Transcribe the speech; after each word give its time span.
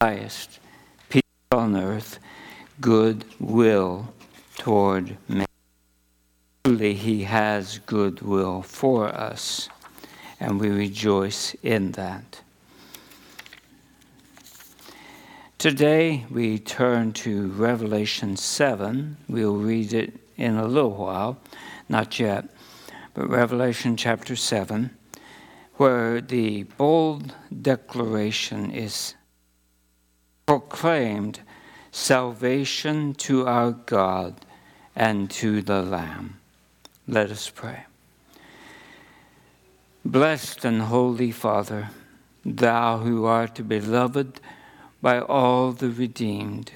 highest, 0.00 0.60
peace 1.10 1.22
on 1.52 1.76
earth, 1.76 2.18
good 2.80 3.22
will 3.38 4.14
toward 4.56 5.18
men. 5.28 5.46
Truly, 6.64 6.94
He 6.94 7.24
has 7.24 7.80
good 7.80 8.22
will 8.22 8.62
for 8.62 9.08
us, 9.08 9.68
and 10.38 10.58
we 10.58 10.70
rejoice 10.70 11.52
in 11.62 11.92
that. 11.92 12.40
Today 15.58 16.24
we 16.30 16.58
turn 16.58 17.12
to 17.12 17.48
Revelation 17.48 18.38
7. 18.38 19.18
We'll 19.28 19.56
read 19.56 19.92
it 19.92 20.14
in 20.38 20.56
a 20.56 20.66
little 20.66 20.92
while, 20.94 21.36
not 21.90 22.18
yet, 22.18 22.48
but 23.12 23.28
Revelation 23.28 23.98
chapter 23.98 24.34
7, 24.34 24.96
where 25.74 26.22
the 26.22 26.62
bold 26.78 27.34
declaration 27.60 28.70
is 28.70 29.14
proclaimed 30.50 31.38
salvation 31.92 33.14
to 33.14 33.46
our 33.46 33.70
God 33.70 34.34
and 34.96 35.30
to 35.30 35.62
the 35.62 35.80
Lamb. 35.80 36.40
Let 37.06 37.30
us 37.30 37.48
pray. 37.48 37.84
Blessed 40.04 40.64
and 40.64 40.82
holy 40.82 41.30
Father, 41.30 41.90
thou 42.44 42.98
who 42.98 43.26
art 43.26 43.68
beloved, 43.68 44.40
by 45.00 45.20
all 45.20 45.70
the 45.70 45.88
redeemed, 45.88 46.72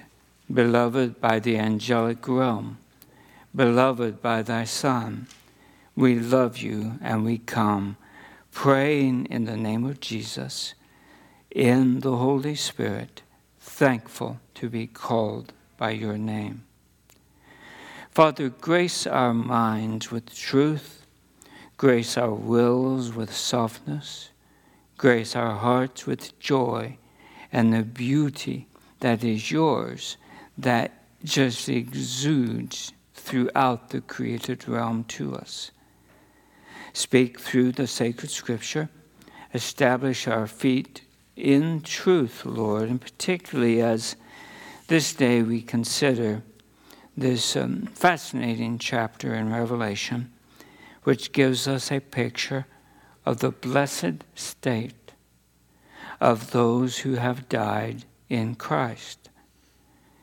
beloved 0.46 1.20
by 1.20 1.40
the 1.40 1.58
angelic 1.58 2.28
realm, 2.28 2.78
beloved 3.56 4.22
by 4.22 4.42
thy 4.42 4.62
Son. 4.62 5.26
We 5.96 6.20
love 6.20 6.58
you 6.58 7.00
and 7.02 7.24
we 7.24 7.38
come 7.38 7.96
praying 8.52 9.26
in 9.26 9.46
the 9.46 9.56
name 9.56 9.84
of 9.84 9.98
Jesus, 9.98 10.74
in 11.50 11.98
the 12.06 12.18
Holy 12.18 12.54
Spirit, 12.54 13.22
thankful 13.74 14.38
to 14.54 14.70
be 14.70 14.86
called 14.86 15.52
by 15.76 15.90
your 15.90 16.16
name. 16.16 16.62
Father, 18.12 18.48
grace 18.48 19.04
our 19.04 19.34
minds 19.34 20.12
with 20.12 20.32
truth, 20.32 21.04
grace 21.76 22.16
our 22.16 22.32
wills 22.32 23.12
with 23.12 23.34
softness, 23.34 24.30
grace 24.96 25.34
our 25.34 25.56
hearts 25.56 26.06
with 26.06 26.38
joy 26.38 26.96
and 27.52 27.74
the 27.74 27.82
beauty 27.82 28.68
that 29.00 29.24
is 29.24 29.50
yours 29.50 30.18
that 30.56 30.92
just 31.24 31.68
exudes 31.68 32.92
throughout 33.14 33.90
the 33.90 34.00
created 34.02 34.68
realm 34.68 35.02
to 35.02 35.34
us. 35.34 35.72
Speak 36.92 37.40
through 37.40 37.72
the 37.72 37.88
sacred 37.88 38.30
scripture. 38.30 38.88
Establish 39.52 40.28
our 40.28 40.46
feet 40.46 41.03
in 41.36 41.80
truth, 41.80 42.44
Lord, 42.44 42.88
and 42.88 43.00
particularly 43.00 43.80
as 43.80 44.16
this 44.88 45.12
day 45.12 45.42
we 45.42 45.62
consider 45.62 46.42
this 47.16 47.56
um, 47.56 47.86
fascinating 47.86 48.78
chapter 48.78 49.34
in 49.34 49.52
Revelation, 49.52 50.32
which 51.04 51.32
gives 51.32 51.66
us 51.68 51.90
a 51.90 52.00
picture 52.00 52.66
of 53.24 53.40
the 53.40 53.50
blessed 53.50 54.24
state 54.34 55.12
of 56.20 56.50
those 56.50 56.98
who 56.98 57.14
have 57.14 57.48
died 57.48 58.04
in 58.28 58.54
Christ. 58.54 59.30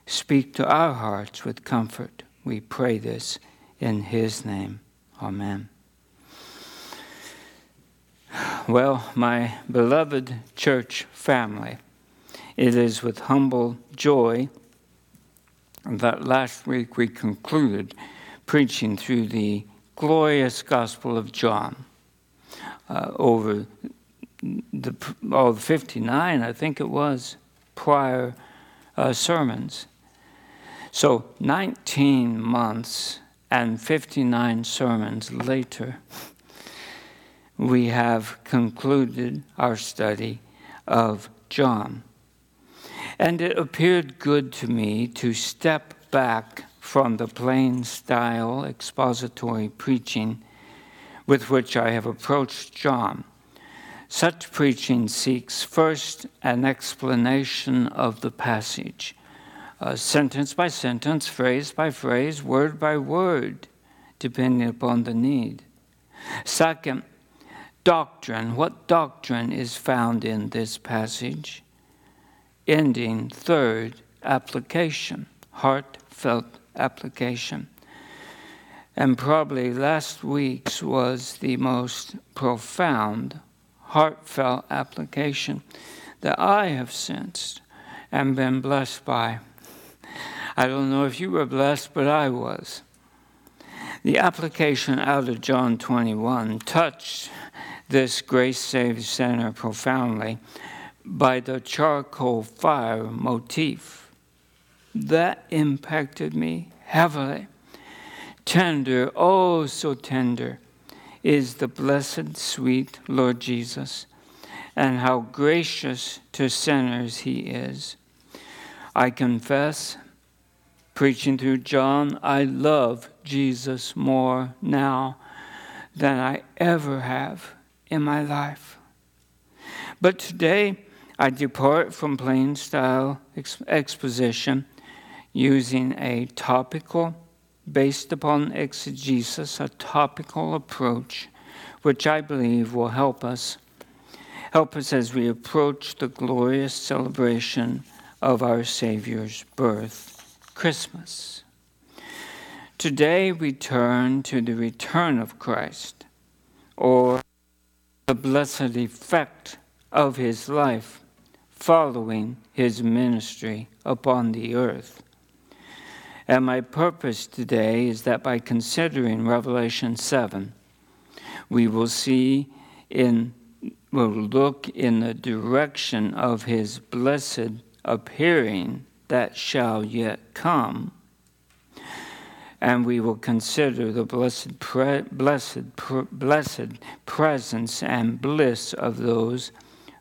Speak 0.06 0.54
to 0.54 0.66
our 0.66 0.94
hearts 0.94 1.44
with 1.44 1.64
comfort. 1.64 2.22
We 2.44 2.60
pray 2.60 2.98
this 2.98 3.38
in 3.80 4.02
His 4.02 4.44
name. 4.44 4.80
Amen. 5.20 5.68
Well, 8.66 9.10
my 9.14 9.58
beloved 9.70 10.34
church 10.56 11.04
family, 11.12 11.76
it 12.56 12.74
is 12.74 13.02
with 13.02 13.18
humble 13.18 13.76
joy 13.94 14.48
that 15.84 16.24
last 16.24 16.66
week 16.66 16.96
we 16.96 17.08
concluded 17.08 17.94
preaching 18.46 18.96
through 18.96 19.26
the 19.26 19.64
glorious 19.96 20.62
Gospel 20.62 21.18
of 21.18 21.32
John 21.32 21.84
uh, 22.88 23.10
over 23.16 23.66
the 24.72 24.94
oh, 25.30 25.52
59, 25.52 26.42
I 26.42 26.52
think 26.52 26.80
it 26.80 26.88
was, 26.88 27.36
prior 27.74 28.34
uh, 28.96 29.12
sermons. 29.12 29.86
So 30.90 31.24
19 31.40 32.40
months 32.40 33.20
and 33.50 33.80
59 33.80 34.64
sermons 34.64 35.32
later, 35.32 35.98
we 37.58 37.86
have 37.86 38.42
concluded 38.44 39.42
our 39.58 39.76
study 39.76 40.40
of 40.86 41.28
John. 41.48 42.02
And 43.18 43.40
it 43.40 43.58
appeared 43.58 44.18
good 44.18 44.52
to 44.54 44.66
me 44.66 45.06
to 45.08 45.32
step 45.32 45.94
back 46.10 46.64
from 46.80 47.16
the 47.16 47.28
plain 47.28 47.84
style 47.84 48.64
expository 48.64 49.68
preaching 49.68 50.42
with 51.26 51.50
which 51.50 51.76
I 51.76 51.90
have 51.90 52.06
approached 52.06 52.74
John 52.74 53.24
such 54.12 54.52
preaching 54.52 55.08
seeks 55.08 55.62
first 55.62 56.26
an 56.42 56.66
explanation 56.66 57.86
of 57.86 58.20
the 58.20 58.30
passage, 58.30 59.16
uh, 59.80 59.96
sentence 59.96 60.52
by 60.52 60.68
sentence, 60.68 61.26
phrase 61.26 61.72
by 61.72 61.88
phrase, 61.88 62.42
word 62.42 62.78
by 62.78 62.98
word, 62.98 63.68
depending 64.18 64.68
upon 64.68 65.04
the 65.04 65.14
need. 65.14 65.64
Second, 66.44 67.04
doctrine. 67.84 68.54
What 68.54 68.86
doctrine 68.86 69.52
is 69.52 69.76
found 69.76 70.24
in 70.24 70.50
this 70.50 70.78
passage? 70.78 71.62
Ending, 72.66 73.28
third, 73.28 74.00
application, 74.22 75.26
heartfelt 75.50 76.46
application. 76.76 77.68
And 78.94 79.16
probably 79.16 79.72
last 79.72 80.22
week's 80.22 80.82
was 80.82 81.38
the 81.38 81.56
most 81.56 82.16
profound 82.34 83.40
heartfelt 83.80 84.64
application 84.70 85.62
that 86.20 86.38
I 86.38 86.68
have 86.68 86.92
sensed 86.92 87.62
and 88.12 88.36
been 88.36 88.60
blessed 88.60 89.04
by. 89.04 89.40
I 90.56 90.66
don't 90.66 90.90
know 90.90 91.06
if 91.06 91.18
you 91.18 91.30
were 91.30 91.46
blessed, 91.46 91.94
but 91.94 92.06
I 92.06 92.28
was. 92.28 92.82
The 94.04 94.18
application 94.18 94.98
out 94.98 95.28
of 95.28 95.40
John 95.40 95.78
21 95.78 96.60
touched 96.60 97.30
this 97.92 98.22
Grace 98.22 98.58
Save 98.58 99.04
Center 99.04 99.52
profoundly 99.52 100.38
by 101.04 101.40
the 101.40 101.60
charcoal 101.60 102.42
fire 102.42 103.04
motif. 103.04 104.10
That 104.94 105.44
impacted 105.50 106.32
me 106.32 106.70
heavily. 106.86 107.48
Tender, 108.46 109.10
oh, 109.14 109.66
so 109.66 109.92
tender 109.92 110.58
is 111.22 111.56
the 111.56 111.68
blessed, 111.68 112.38
sweet 112.38 112.98
Lord 113.08 113.40
Jesus, 113.40 114.06
and 114.74 115.00
how 115.00 115.20
gracious 115.30 116.20
to 116.32 116.48
sinners 116.48 117.18
he 117.18 117.40
is. 117.40 117.96
I 118.96 119.10
confess, 119.10 119.98
preaching 120.94 121.36
through 121.36 121.58
John, 121.58 122.18
I 122.22 122.44
love 122.44 123.10
Jesus 123.22 123.94
more 123.94 124.54
now 124.62 125.18
than 125.94 126.18
I 126.18 126.44
ever 126.56 127.00
have 127.00 127.52
in 127.92 128.02
my 128.02 128.22
life. 128.22 128.78
But 130.00 130.18
today, 130.18 130.78
I 131.18 131.28
depart 131.28 131.92
from 131.92 132.16
plain 132.16 132.56
style 132.56 133.20
exposition 133.68 134.64
using 135.32 135.92
a 135.98 136.26
topical 136.34 137.14
based 137.70 138.10
upon 138.10 138.52
exegesis, 138.52 139.60
a 139.60 139.68
topical 139.68 140.54
approach, 140.54 141.28
which 141.82 142.06
I 142.06 142.22
believe 142.22 142.74
will 142.74 142.88
help 142.88 143.22
us 143.24 143.58
help 144.52 144.76
us 144.76 144.92
as 144.92 145.14
we 145.14 145.26
approach 145.28 145.96
the 145.96 146.08
glorious 146.08 146.74
celebration 146.74 147.82
of 148.20 148.42
our 148.42 148.62
Savior's 148.62 149.44
birth, 149.56 150.38
Christmas. 150.54 151.42
Today 152.76 153.32
we 153.32 153.52
turn 153.52 154.22
to 154.24 154.42
the 154.42 154.54
return 154.54 155.18
of 155.18 155.38
Christ, 155.38 156.04
or 156.76 157.22
the 158.12 158.28
blessed 158.28 158.76
effect 158.76 159.56
of 159.90 160.16
his 160.16 160.46
life 160.46 161.00
following 161.48 162.36
his 162.52 162.82
ministry 162.82 163.70
upon 163.86 164.32
the 164.32 164.54
earth. 164.54 165.02
And 166.28 166.44
my 166.44 166.60
purpose 166.60 167.26
today 167.26 167.88
is 167.88 168.02
that 168.02 168.22
by 168.22 168.38
considering 168.38 169.26
Revelation 169.26 169.96
7, 169.96 170.52
we 171.48 171.66
will 171.66 171.86
see 171.86 172.48
in, 172.90 173.32
will 173.90 174.10
look 174.10 174.68
in 174.68 175.00
the 175.00 175.14
direction 175.14 176.12
of 176.12 176.42
his 176.42 176.80
blessed 176.80 177.62
appearing 177.82 178.84
that 179.08 179.38
shall 179.38 179.82
yet 179.82 180.34
come. 180.34 180.92
And 182.62 182.86
we 182.86 183.00
will 183.00 183.16
consider 183.16 183.90
the 183.90 184.04
blessed, 184.04 184.60
pre- 184.60 185.02
blessed, 185.10 185.74
pre- 185.74 186.06
blessed 186.12 186.78
presence 187.06 187.82
and 187.82 188.22
bliss 188.22 188.72
of 188.72 188.98
those 188.98 189.50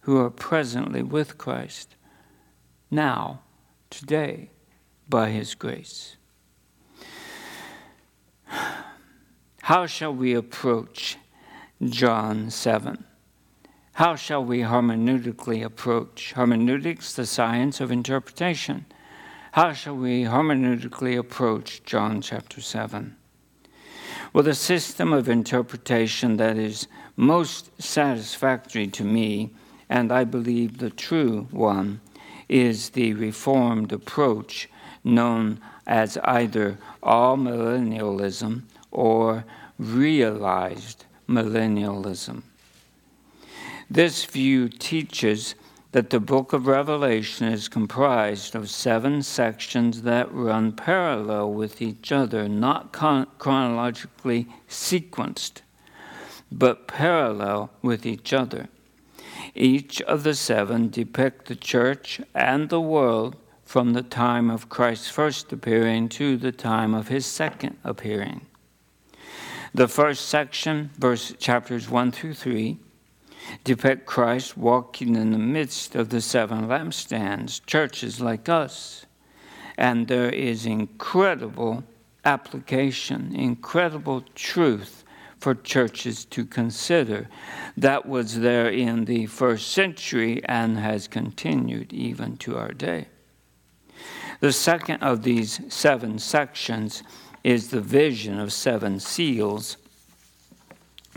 who 0.02 0.20
are 0.20 0.30
presently 0.30 1.02
with 1.02 1.40
Christ. 1.40 1.96
now, 2.92 3.42
today, 3.90 4.52
by 5.10 5.32
His 5.32 5.56
grace. 5.56 6.18
How 9.64 9.88
shall 9.88 10.14
we 10.14 10.36
approach 10.36 11.18
John 11.84 12.52
7? 12.52 13.04
How 13.94 14.16
shall 14.16 14.46
we 14.46 14.60
hermeneutically 14.60 15.66
approach? 15.66 16.34
Hermeneutics, 16.34 17.14
the 17.14 17.26
science 17.26 17.82
of 17.82 17.92
interpretation. 17.92 18.86
How 19.52 19.74
shall 19.74 19.98
we 19.98 20.24
hermeneutically 20.24 21.20
approach 21.20 21.84
John 21.84 22.22
chapter 22.22 22.62
7? 22.62 23.18
Well, 24.32 24.46
the 24.46 24.56
system 24.56 25.12
of 25.12 25.28
interpretation 25.28 26.38
that 26.38 26.58
is 26.58 26.88
most 27.18 27.70
satisfactory 27.82 28.88
to 28.88 29.04
me, 29.04 29.52
and 29.90 30.10
I 30.10 30.24
believe 30.24 30.78
the 30.78 30.90
true 30.90 31.50
one, 31.52 32.00
is 32.48 32.92
the 32.92 33.12
Reformed 33.12 33.92
approach 33.92 34.70
known 35.04 35.60
as 35.86 36.18
either 36.24 36.78
amillennialism 37.04 38.62
or 38.90 39.44
realized 39.78 41.04
millennialism. 41.28 42.44
This 43.90 44.24
view 44.24 44.70
teaches 44.70 45.56
that 45.92 46.10
the 46.10 46.20
book 46.20 46.54
of 46.54 46.68
Revelation 46.68 47.48
is 47.48 47.68
comprised 47.68 48.56
of 48.56 48.70
seven 48.70 49.22
sections 49.22 50.04
that 50.04 50.32
run 50.32 50.72
parallel 50.72 51.52
with 51.52 51.82
each 51.82 52.12
other, 52.12 52.48
not 52.48 52.94
con- 52.94 53.28
chronologically 53.38 54.48
sequenced, 54.70 55.62
but 56.52 56.88
parallel 56.88 57.72
with 57.82 58.06
each 58.06 58.32
other. 58.32 58.70
Each 59.54 60.02
of 60.04 60.24
the 60.24 60.34
seven 60.34 60.90
depict 60.90 61.48
the 61.48 61.56
church 61.56 62.22
and 62.34 62.70
the 62.70 62.82
world 62.82 63.36
from 63.66 63.94
the 63.94 64.04
time 64.04 64.50
of 64.50 64.70
Christ's 64.70 65.10
first 65.10 65.52
appearing 65.52 66.10
to 66.10 66.38
the 66.38 66.52
time 66.52 66.94
of 66.94 67.10
his 67.10 67.26
second 67.26 67.78
appearing. 67.84 68.46
The 69.74 69.88
first 69.88 70.28
section, 70.28 70.90
verse 70.98 71.34
chapters 71.40 71.90
1 71.90 72.12
through 72.12 72.34
3, 72.34 72.78
depict 73.64 74.06
Christ 74.06 74.58
walking 74.58 75.16
in 75.16 75.32
the 75.32 75.38
midst 75.38 75.96
of 75.96 76.10
the 76.10 76.22
seven 76.22 76.68
lampstands, 76.68 77.66
churches 77.66 78.22
like 78.22 78.50
us. 78.50 79.06
And 79.78 80.08
there 80.08 80.30
is 80.30 80.66
incredible 80.66 81.84
application, 82.26 83.36
incredible 83.36 84.24
truth 84.36 85.04
for 85.40 85.56
churches 85.56 86.24
to 86.26 86.46
consider. 86.46 87.28
That 87.76 88.06
was 88.06 88.40
there 88.40 88.70
in 88.70 89.06
the 89.06 89.26
first 89.26 89.70
century 89.70 90.42
and 90.46 90.78
has 90.78 91.08
continued 91.08 91.92
even 91.92 92.38
to 92.38 92.58
our 92.58 92.74
day. 92.74 93.08
The 94.40 94.52
second 94.52 95.02
of 95.04 95.24
these 95.24 95.62
seven 95.74 96.20
sections 96.20 97.04
is 97.44 97.70
the 97.70 97.82
vision 97.82 98.40
of 98.40 98.54
seven 98.54 99.00
seals 99.00 99.78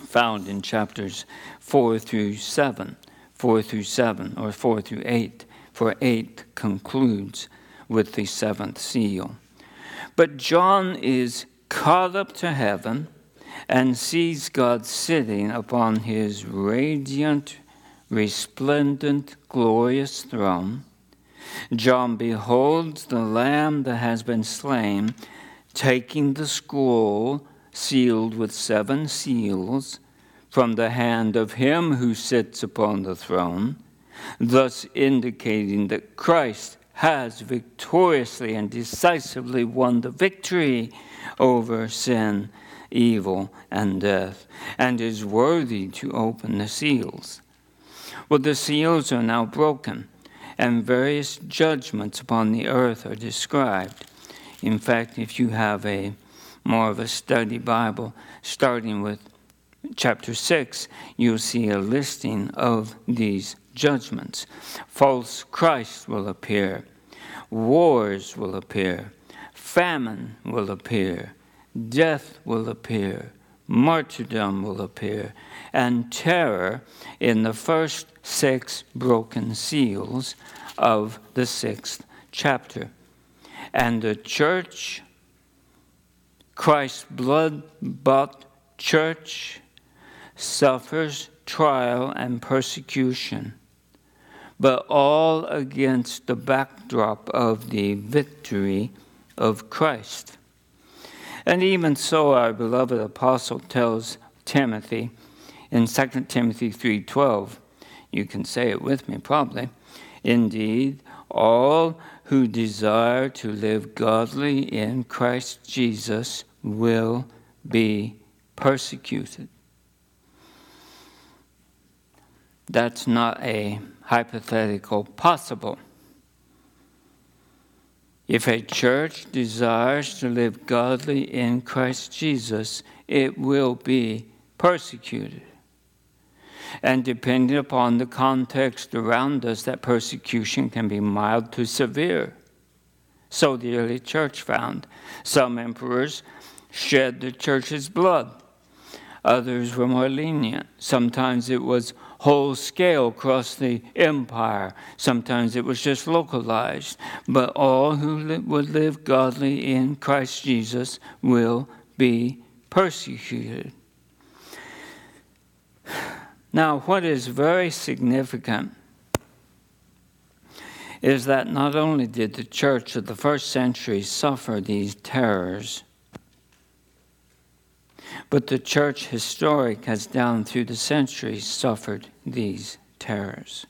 found 0.05 0.49
in 0.49 0.63
chapters 0.63 1.25
4 1.61 1.99
through 1.99 2.37
7, 2.37 2.97
4 3.35 3.63
through 3.63 3.83
7, 3.83 4.35
or 4.39 4.53
4 4.53 4.81
through 4.81 5.03
8, 5.05 5.45
for 5.73 5.95
8 6.01 6.45
concludes 6.55 7.49
with 7.89 8.13
the 8.13 8.25
seventh 8.25 8.79
seal. 8.79 9.37
But 10.17 10.37
John 10.37 10.97
is 10.97 11.47
caught 11.69 12.15
up 12.15 12.33
to 12.35 12.53
heaven 12.53 13.09
and 13.69 13.97
sees 13.97 14.49
God 14.49 14.87
sitting 14.87 15.51
upon 15.51 16.01
his 16.01 16.45
radiant, 16.45 17.59
resplendent, 18.11 19.37
glorious 19.49 20.23
throne. 20.23 20.85
John 21.75 22.17
beholds 22.17 23.07
the 23.07 23.21
Lamb 23.21 23.83
that 23.85 23.97
has 23.97 24.23
been 24.23 24.45
slain 24.45 25.15
taking 25.73 26.35
the 26.35 26.47
scroll 26.47 27.47
sealed 27.75 28.35
with 28.35 28.53
seven 28.53 29.09
seals 29.09 29.99
from 30.49 30.75
the 30.75 30.91
hand 30.91 31.35
of 31.35 31.55
him 31.55 31.95
who 31.95 32.15
sits 32.15 32.63
upon 32.63 33.03
the 33.03 33.17
throne, 33.17 33.77
thus 34.39 34.87
indicating 34.95 35.89
that 35.89 36.17
Christ 36.17 36.77
has 36.95 37.41
victoriously 37.41 38.55
and 38.55 38.71
decisively 38.71 39.65
won 39.65 40.01
the 40.01 40.11
victory 40.11 40.93
over 41.41 41.89
sin, 41.89 42.49
evil, 42.93 43.53
and 43.71 44.01
death, 44.01 44.47
and 44.79 45.01
is 45.01 45.25
worthy 45.25 45.89
to 45.89 46.13
open 46.13 46.59
the 46.59 46.69
seals. 46.69 47.41
Well, 48.29 48.39
the 48.39 48.55
seals 48.55 49.11
are 49.11 49.23
now 49.23 49.45
broken, 49.45 50.09
and 50.57 50.85
various 50.85 51.37
judgments 51.49 52.21
upon 52.21 52.53
the 52.53 52.69
earth 52.69 53.05
are 53.05 53.17
described. 53.17 54.07
In 54.63 54.79
fact, 54.79 55.19
if 55.19 55.41
you 55.41 55.49
have 55.49 55.85
a 55.85 56.13
more 56.65 56.91
of 56.91 56.99
a 56.99 57.07
study 57.07 57.59
Bible, 57.59 58.15
starting 58.43 59.03
with 59.03 59.21
chapter 59.97 60.35
6, 60.35 60.89
you'll 61.17 61.39
see 61.39 61.69
a 61.69 61.79
listing 61.79 62.51
of 62.51 62.95
these 63.07 63.57
judgments. 63.75 64.47
False 64.89 65.45
Christ 65.45 66.09
will 66.09 66.29
appear, 66.29 66.87
wars 67.51 68.37
will 68.37 68.55
appear, 68.55 69.13
famine 69.53 70.37
will 70.45 70.71
appear, 70.71 71.35
death 71.89 72.39
will 72.45 72.69
appear, 72.69 73.33
martyrdom 73.67 74.63
will 74.63 74.81
appear, 74.81 75.35
and 75.73 76.11
terror 76.13 76.83
in 77.21 77.43
the 77.43 77.53
first 77.53 78.07
six 78.23 78.85
broken 78.95 79.55
seals 79.55 80.35
of 80.79 81.19
the 81.35 81.47
sixth 81.47 82.05
chapter. 82.31 82.91
And 83.73 84.03
the 84.03 84.15
church, 84.15 85.03
Christ's 86.55 87.07
blood 87.11 87.63
bought 87.83 88.45
church, 88.79 89.61
suffers 90.37 91.31
trial 91.47 92.13
and 92.15 92.41
persecution, 92.41 93.55
but 94.59 94.87
all 94.89 95.45
against 95.47 96.27
the 96.27 96.37
backdrop 96.37 97.29
of 97.31 97.71
the 97.71 97.95
victory 97.95 98.93
of 99.37 99.69
Christ. 99.69 100.39
And 101.45 101.63
even 101.63 101.97
so, 101.97 102.33
our 102.33 102.53
beloved 102.53 102.99
apostle 102.99 103.59
tells 103.59 104.17
Timothy 104.45 105.11
in 105.71 105.87
2 105.87 106.29
Timothy 106.29 106.71
3:12, 106.71 107.59
you 108.13 108.25
can 108.25 108.45
say 108.45 108.71
it 108.71 108.81
with 108.81 109.09
me 109.09 109.19
probably. 109.19 109.69
Indeed, 110.23 111.03
all 111.31 111.99
who 112.25 112.47
desire 112.47 113.29
to 113.29 113.53
live 113.53 113.95
godly 113.95 114.61
in 114.61 115.05
Christ 115.05 115.65
Jesus 115.65 116.45
will 116.63 117.27
be 117.67 118.17
persecuted. 118.57 119.49
That's 122.67 123.07
not 123.07 123.43
a 123.43 123.79
hypothetical 124.03 125.05
possible. 125.05 125.79
If 128.27 128.49
a 128.49 128.63
church 128.63 129.31
desires 129.31 130.19
to 130.21 130.31
live 130.31 130.67
godly 130.67 131.23
in 131.23 131.61
Christ 131.61 132.11
Jesus, 132.11 132.83
it 133.07 133.37
will 133.37 133.75
be 133.75 134.27
persecuted. 134.57 135.43
And 136.83 137.05
depending 137.05 137.57
upon 137.57 137.99
the 137.99 138.07
context 138.07 138.95
around 138.95 139.45
us, 139.45 139.63
that 139.63 139.83
persecution 139.83 140.71
can 140.71 140.89
be 140.89 141.01
mild 141.01 141.53
to 141.53 141.65
severe. 141.65 142.35
So 143.31 143.57
the 143.57 143.77
early 143.77 143.99
church 143.99 144.43
found. 144.43 144.87
Some 145.25 145.59
emperors 145.59 146.23
shed 146.71 147.21
the 147.21 147.33
church's 147.33 147.89
blood, 147.89 148.31
others 149.25 149.77
were 149.77 149.87
more 149.87 150.09
lenient. 150.09 150.67
Sometimes 150.79 151.51
it 151.51 151.63
was 151.63 151.95
whole 152.21 152.55
scale 152.55 153.09
across 153.09 153.55
the 153.55 153.83
empire, 153.97 154.73
sometimes 154.97 155.57
it 155.57 155.65
was 155.65 155.83
just 155.83 156.07
localized. 156.07 156.97
But 157.29 157.51
all 157.51 157.97
who 157.97 158.19
li- 158.19 158.39
would 158.39 158.71
live 158.71 159.05
godly 159.05 159.73
in 159.73 159.97
Christ 159.97 160.45
Jesus 160.45 161.01
will 161.23 161.69
be 161.97 162.43
persecuted. 162.71 163.73
Now, 166.55 166.79
what 166.87 167.03
is 167.05 167.27
very 167.27 167.69
significant 167.69 168.77
is 171.03 171.25
that 171.25 171.49
not 171.49 171.75
only 171.75 172.07
did 172.07 172.35
the 172.35 172.45
church 172.45 172.95
of 172.95 173.07
the 173.07 173.17
first 173.17 173.51
century 173.51 174.03
suffer 174.03 174.61
these 174.61 174.95
terrors, 174.95 175.83
but 178.31 178.47
the 178.47 178.61
church 178.61 179.09
historic 179.09 179.87
has 179.87 180.07
down 180.07 180.45
through 180.45 180.67
the 180.67 180.77
centuries 180.77 181.45
suffered 181.45 182.07
these 182.25 182.79
terrors. 183.01 183.67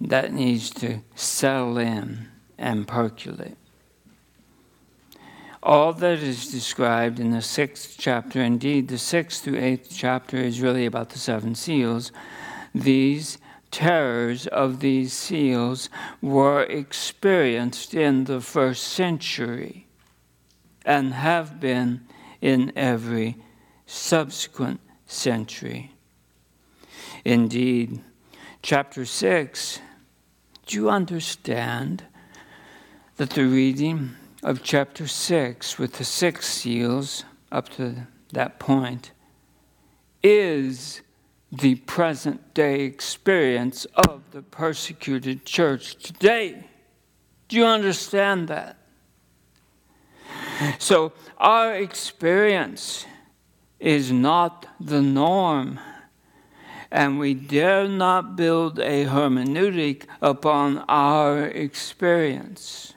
That 0.00 0.32
needs 0.32 0.70
to 0.74 1.00
settle 1.16 1.76
in 1.78 2.28
and 2.56 2.86
percolate 2.86 3.56
all 5.66 5.92
that 5.92 6.20
is 6.20 6.52
described 6.52 7.18
in 7.18 7.32
the 7.32 7.42
sixth 7.42 7.96
chapter, 7.98 8.40
indeed, 8.40 8.86
the 8.86 8.96
sixth 8.96 9.42
through 9.42 9.58
eighth 9.58 9.92
chapter 9.92 10.36
is 10.36 10.60
really 10.60 10.86
about 10.86 11.10
the 11.10 11.18
seven 11.18 11.56
seals. 11.56 12.12
These 12.72 13.38
terrors 13.72 14.46
of 14.46 14.78
these 14.78 15.12
seals 15.12 15.90
were 16.22 16.62
experienced 16.62 17.94
in 17.94 18.24
the 18.24 18.40
first 18.40 18.84
century 18.84 19.88
and 20.84 21.12
have 21.12 21.58
been 21.58 22.06
in 22.40 22.72
every 22.76 23.36
subsequent 23.86 24.78
century. 25.06 25.90
Indeed, 27.24 28.04
chapter 28.62 29.04
6, 29.04 29.80
do 30.66 30.76
you 30.76 30.88
understand 30.88 32.04
that 33.16 33.30
the 33.30 33.46
reading 33.46 34.14
of 34.46 34.62
chapter 34.62 35.08
6 35.08 35.76
with 35.76 35.94
the 35.94 36.04
six 36.04 36.46
seals 36.48 37.24
up 37.50 37.68
to 37.68 38.06
that 38.32 38.60
point 38.60 39.10
is 40.22 41.00
the 41.50 41.74
present 41.74 42.54
day 42.54 42.84
experience 42.84 43.86
of 44.06 44.22
the 44.30 44.42
persecuted 44.42 45.44
church 45.44 45.96
today. 45.96 46.64
Do 47.48 47.56
you 47.56 47.64
understand 47.64 48.46
that? 48.46 48.76
So, 50.78 51.12
our 51.38 51.74
experience 51.74 53.04
is 53.80 54.12
not 54.12 54.66
the 54.78 55.02
norm, 55.02 55.80
and 56.92 57.18
we 57.18 57.34
dare 57.34 57.88
not 57.88 58.36
build 58.36 58.78
a 58.78 59.06
hermeneutic 59.06 60.04
upon 60.22 60.78
our 60.88 61.46
experience. 61.46 62.94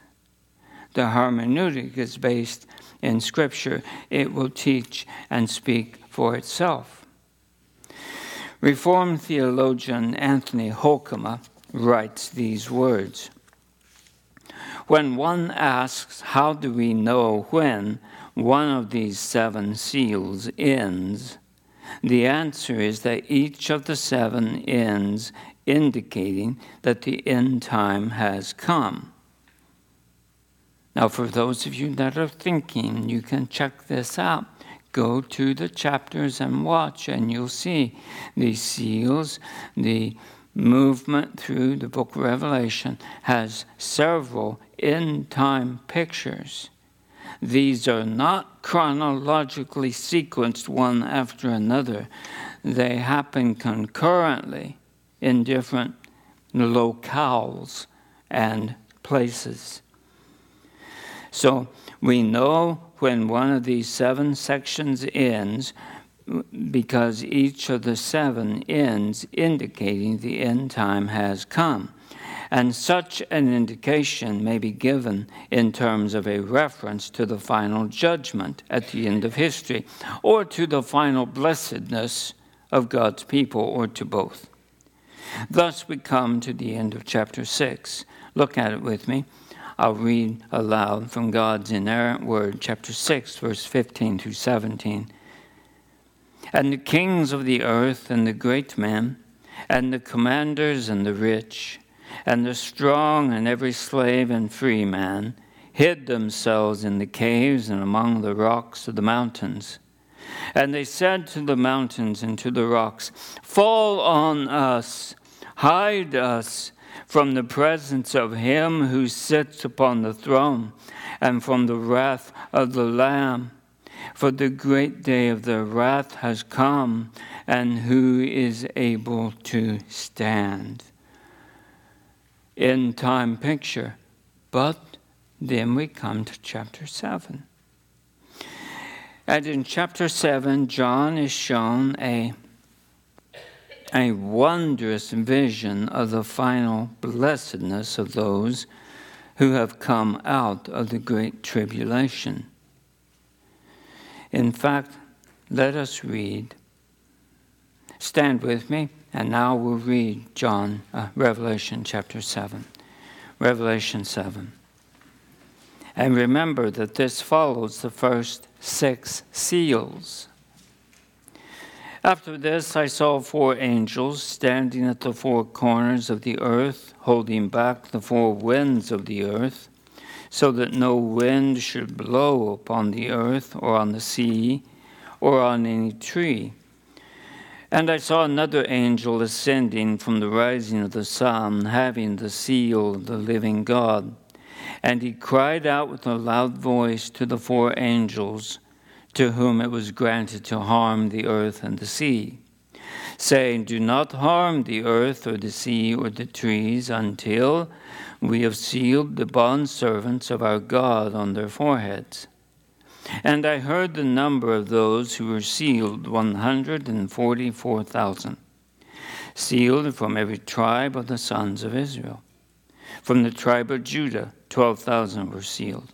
The 0.94 1.02
hermeneutic 1.02 1.98
is 1.98 2.18
based 2.18 2.66
in 3.02 3.22
Scripture, 3.22 3.82
it 4.10 4.34
will 4.34 4.50
teach 4.50 5.08
and 5.30 5.50
speak 5.50 5.98
for 6.10 6.36
itself. 6.36 7.06
Reformed 8.62 9.22
theologian 9.22 10.16
Anthony 10.16 10.70
Hoekema 10.70 11.40
writes 11.72 12.28
these 12.28 12.70
words 12.70 13.30
When 14.88 15.16
one 15.16 15.52
asks, 15.52 16.22
How 16.22 16.54
do 16.54 16.74
we 16.74 16.94
know 16.94 17.48
when 17.52 18.00
one 18.34 18.70
of 18.70 18.90
these 18.90 19.18
seven 19.18 19.76
seals 19.76 20.50
ends? 20.58 21.38
The 22.04 22.26
answer 22.26 22.80
is 22.80 23.02
that 23.02 23.30
each 23.30 23.70
of 23.70 23.86
the 23.86 23.96
seven 23.96 24.64
ends 24.66 25.32
indicating 25.66 26.60
that 26.82 27.04
the 27.04 27.26
end 27.28 27.62
time 27.62 28.12
has 28.12 28.54
come. 28.54 29.14
Now, 30.96 31.08
for 31.08 31.28
those 31.28 31.66
of 31.66 31.76
you 31.76 31.94
that 31.96 32.18
are 32.18 32.28
thinking, 32.28 33.10
you 33.10 33.22
can 33.22 33.48
check 33.48 33.88
this 33.88 34.18
out. 34.18 34.46
Go 34.92 35.22
to 35.22 35.54
the 35.54 35.70
chapters 35.70 36.42
and 36.42 36.66
watch, 36.66 37.08
and 37.08 37.32
you'll 37.32 37.48
see 37.48 37.96
the 38.36 38.56
seals, 38.56 39.40
the 39.78 40.18
movement 40.56 41.40
through 41.40 41.76
the 41.78 41.88
book 41.88 42.16
of 42.16 42.24
Revelation 42.24 42.98
has 43.24 43.66
several 43.78 44.60
end 44.80 45.30
time 45.30 45.80
pictures. 45.88 46.70
These 47.42 47.88
are 47.88 48.06
not 48.06 48.62
chronologically 48.62 49.92
sequenced 49.92 50.68
one 50.68 51.04
after 51.04 51.50
another, 51.50 52.08
they 52.64 52.98
happen 52.98 53.56
concurrently 53.56 54.78
in 55.22 55.44
different 55.44 55.96
locales 56.54 57.86
and 58.30 58.76
places. 59.04 59.82
So 61.32 61.68
we 62.02 62.24
know 62.24 62.80
when 63.00 63.28
one 63.28 63.52
of 63.52 63.64
these 63.64 63.88
seven 63.88 64.36
sections 64.36 65.06
ends 65.14 65.74
because 66.72 67.24
each 67.24 67.70
of 67.70 67.82
the 67.82 67.96
seven 67.96 68.64
ends 68.70 69.26
indicating 69.32 70.18
the 70.18 70.42
end 70.42 70.72
time 70.72 71.08
has 71.08 71.46
come. 71.46 71.94
And 72.52 72.76
such 72.76 73.22
an 73.30 73.54
indication 73.54 74.44
may 74.44 74.58
be 74.58 74.72
given 74.72 75.28
in 75.52 75.72
terms 75.72 76.16
of 76.16 76.28
a 76.28 76.40
reference 76.40 77.10
to 77.12 77.26
the 77.26 77.38
final 77.38 77.88
judgment 77.88 78.64
at 78.70 78.90
the 78.90 79.08
end 79.08 79.24
of 79.24 79.36
history, 79.36 79.86
or 80.24 80.46
to 80.46 80.66
the 80.66 80.82
final 80.82 81.28
blessedness 81.28 82.34
of 82.72 82.90
God's 82.90 83.24
people, 83.24 83.62
or 83.62 83.88
to 83.88 84.04
both. 84.04 84.50
Thus, 85.50 85.88
we 85.88 85.98
come 85.98 86.40
to 86.40 86.54
the 86.54 86.76
end 86.76 86.96
of 86.96 87.06
chapter 87.06 87.46
6. 87.46 88.06
Look 88.34 88.58
at 88.58 88.74
it 88.74 88.82
with 88.82 89.08
me. 89.08 89.26
I'll 89.80 89.96
read 89.96 90.44
aloud 90.52 91.10
from 91.10 91.32
God's 91.32 91.72
inerrant 91.72 92.26
word, 92.26 92.58
chapter 92.60 92.92
6, 92.92 93.38
verse 93.38 93.66
15 93.66 94.18
to 94.18 94.34
17. 94.34 95.10
And 96.52 96.74
the 96.74 96.78
kings 96.78 97.32
of 97.32 97.46
the 97.46 97.64
earth, 97.64 98.12
and 98.12 98.28
the 98.28 98.34
great 98.34 98.78
men, 98.78 99.24
and 99.70 99.94
the 99.94 100.00
commanders, 100.00 100.90
and 100.90 101.06
the 101.06 101.14
rich, 101.14 101.80
and 102.26 102.46
the 102.46 102.56
strong, 102.56 103.32
and 103.32 103.48
every 103.48 103.72
slave 103.72 104.30
and 104.30 104.52
free 104.52 104.84
man, 104.84 105.36
hid 105.72 106.08
themselves 106.08 106.84
in 106.84 107.00
the 107.00 107.06
caves 107.06 107.70
and 107.70 107.82
among 107.82 108.20
the 108.20 108.36
rocks 108.36 108.90
of 108.90 108.98
the 108.98 109.02
mountains. 109.02 109.80
And 110.54 110.74
they 110.74 110.84
said 110.84 111.26
to 111.28 111.42
the 111.42 111.56
mountains 111.56 112.22
and 112.22 112.38
to 112.40 112.52
the 112.52 112.66
rocks, 112.66 113.14
Fall 113.42 114.02
on 114.02 114.50
us, 114.50 115.16
hide 115.56 116.16
us 116.16 116.74
from 117.10 117.34
the 117.34 117.44
presence 117.44 118.14
of 118.14 118.34
him 118.34 118.86
who 118.90 119.08
sits 119.08 119.66
upon 119.66 120.04
the 120.04 120.14
throne 120.14 120.72
and 121.20 121.44
from 121.44 121.66
the 121.66 121.76
wrath 121.76 122.32
of 122.54 122.74
the 122.74 122.86
Lamb. 122.86 123.50
For 124.14 124.30
the 124.30 124.50
great 124.50 125.02
day 125.02 125.30
of 125.30 125.42
their 125.42 125.64
wrath 125.64 126.16
has 126.16 126.44
come, 126.44 127.12
and 127.48 127.80
who 127.80 128.22
is 128.22 128.68
able 128.76 129.32
to 129.46 129.80
stand? 129.90 130.84
End 132.56 132.96
time 132.96 133.38
picture. 133.38 133.96
But 134.52 134.98
then 135.42 135.74
we 135.74 135.88
come 135.88 136.24
to 136.26 136.40
chapter 136.42 136.86
7. 136.86 137.44
And 139.26 139.48
in 139.48 139.64
chapter 139.64 140.08
7, 140.08 140.68
John 140.68 141.18
is 141.18 141.32
shown 141.32 141.96
a 142.00 142.34
a 143.94 144.12
wondrous 144.12 145.12
vision 145.12 145.90
of 145.90 146.12
the 146.12 146.24
final 146.24 146.90
blessedness 147.02 147.98
of 147.98 148.14
those 148.14 148.68
who 149.38 149.54
have 149.54 149.80
come 149.80 150.22
out 150.26 150.68
of 150.70 150.90
the 150.90 151.00
great 151.00 151.44
tribulation. 151.44 152.46
In 154.32 154.52
fact, 154.52 154.92
let 155.50 155.76
us 155.76 156.04
read. 156.04 156.56
Stand 157.98 158.42
with 158.42 158.70
me, 158.70 158.90
and 159.14 159.30
now 159.30 159.56
we'll 159.56 159.78
read 159.78 160.36
John, 160.36 160.84
uh, 160.94 161.08
Revelation 161.16 161.84
chapter 161.84 162.22
7. 162.22 162.66
Revelation 163.40 164.06
7. 164.06 164.54
And 165.96 166.16
remember 166.16 166.72
that 166.72 166.96
this 166.96 167.22
follows 167.22 167.82
the 167.82 167.90
first 167.90 168.48
six 168.62 169.24
seals. 169.34 170.29
After 172.04 172.38
this, 172.38 172.78
I 172.78 172.86
saw 172.86 173.20
four 173.20 173.58
angels 173.58 174.24
standing 174.24 174.86
at 174.86 175.02
the 175.02 175.12
four 175.12 175.44
corners 175.44 176.10
of 176.10 176.22
the 176.22 176.40
earth, 176.40 176.94
holding 177.00 177.50
back 177.50 177.90
the 177.90 178.00
four 178.00 178.34
winds 178.34 178.90
of 178.90 179.06
the 179.06 179.26
earth, 179.26 179.68
so 180.30 180.50
that 180.54 180.74
no 180.74 180.96
wind 180.96 181.62
should 181.62 181.98
blow 181.98 182.54
upon 182.54 182.92
the 182.92 183.10
earth, 183.10 183.54
or 183.54 183.76
on 183.76 183.92
the 183.92 184.00
sea, 184.00 184.64
or 185.20 185.42
on 185.42 185.66
any 185.66 185.92
tree. 185.92 186.54
And 187.70 187.90
I 187.90 187.98
saw 187.98 188.24
another 188.24 188.66
angel 188.70 189.22
ascending 189.22 189.98
from 189.98 190.22
the 190.22 190.30
rising 190.30 190.80
of 190.80 190.92
the 190.92 191.04
sun, 191.04 191.66
having 191.66 192.16
the 192.16 192.30
seal 192.30 192.96
of 192.96 193.08
the 193.08 193.18
living 193.18 193.66
God. 193.66 194.16
And 194.82 195.02
he 195.02 195.12
cried 195.12 195.68
out 195.68 195.90
with 195.90 196.08
a 196.08 196.16
loud 196.16 196.58
voice 196.58 197.10
to 197.12 197.26
the 197.26 197.38
four 197.38 197.74
angels 197.76 198.60
to 199.14 199.32
whom 199.32 199.62
it 199.62 199.72
was 199.72 199.92
granted 199.92 200.44
to 200.46 200.60
harm 200.60 201.10
the 201.10 201.26
earth 201.26 201.64
and 201.64 201.80
the 201.80 201.86
sea, 201.86 202.40
saying, 203.18 203.66
Do 203.66 203.80
not 203.80 204.14
harm 204.14 204.64
the 204.64 204.84
earth 204.84 205.28
or 205.28 205.38
the 205.38 205.52
sea 205.52 205.96
or 205.96 206.10
the 206.10 206.26
trees 206.26 206.90
until 206.90 207.70
we 208.22 208.42
have 208.42 208.56
sealed 208.56 209.16
the 209.16 209.26
bondservants 209.26 210.32
of 210.32 210.42
our 210.42 210.60
God 210.60 211.14
on 211.14 211.34
their 211.34 211.50
foreheads. 211.50 212.28
And 213.24 213.46
I 213.46 213.60
heard 213.60 213.96
the 213.96 214.04
number 214.04 214.54
of 214.54 214.68
those 214.70 215.16
who 215.16 215.28
were 215.28 215.42
sealed 215.42 216.08
144,000, 216.08 218.38
sealed 219.34 219.96
from 219.96 220.18
every 220.18 220.38
tribe 220.38 220.96
of 220.96 221.08
the 221.08 221.18
sons 221.18 221.64
of 221.64 221.76
Israel. 221.76 222.22
From 223.02 223.24
the 223.24 223.32
tribe 223.32 223.72
of 223.72 223.84
Judah, 223.84 224.34
12,000 224.50 225.32
were 225.32 225.42
sealed. 225.42 225.94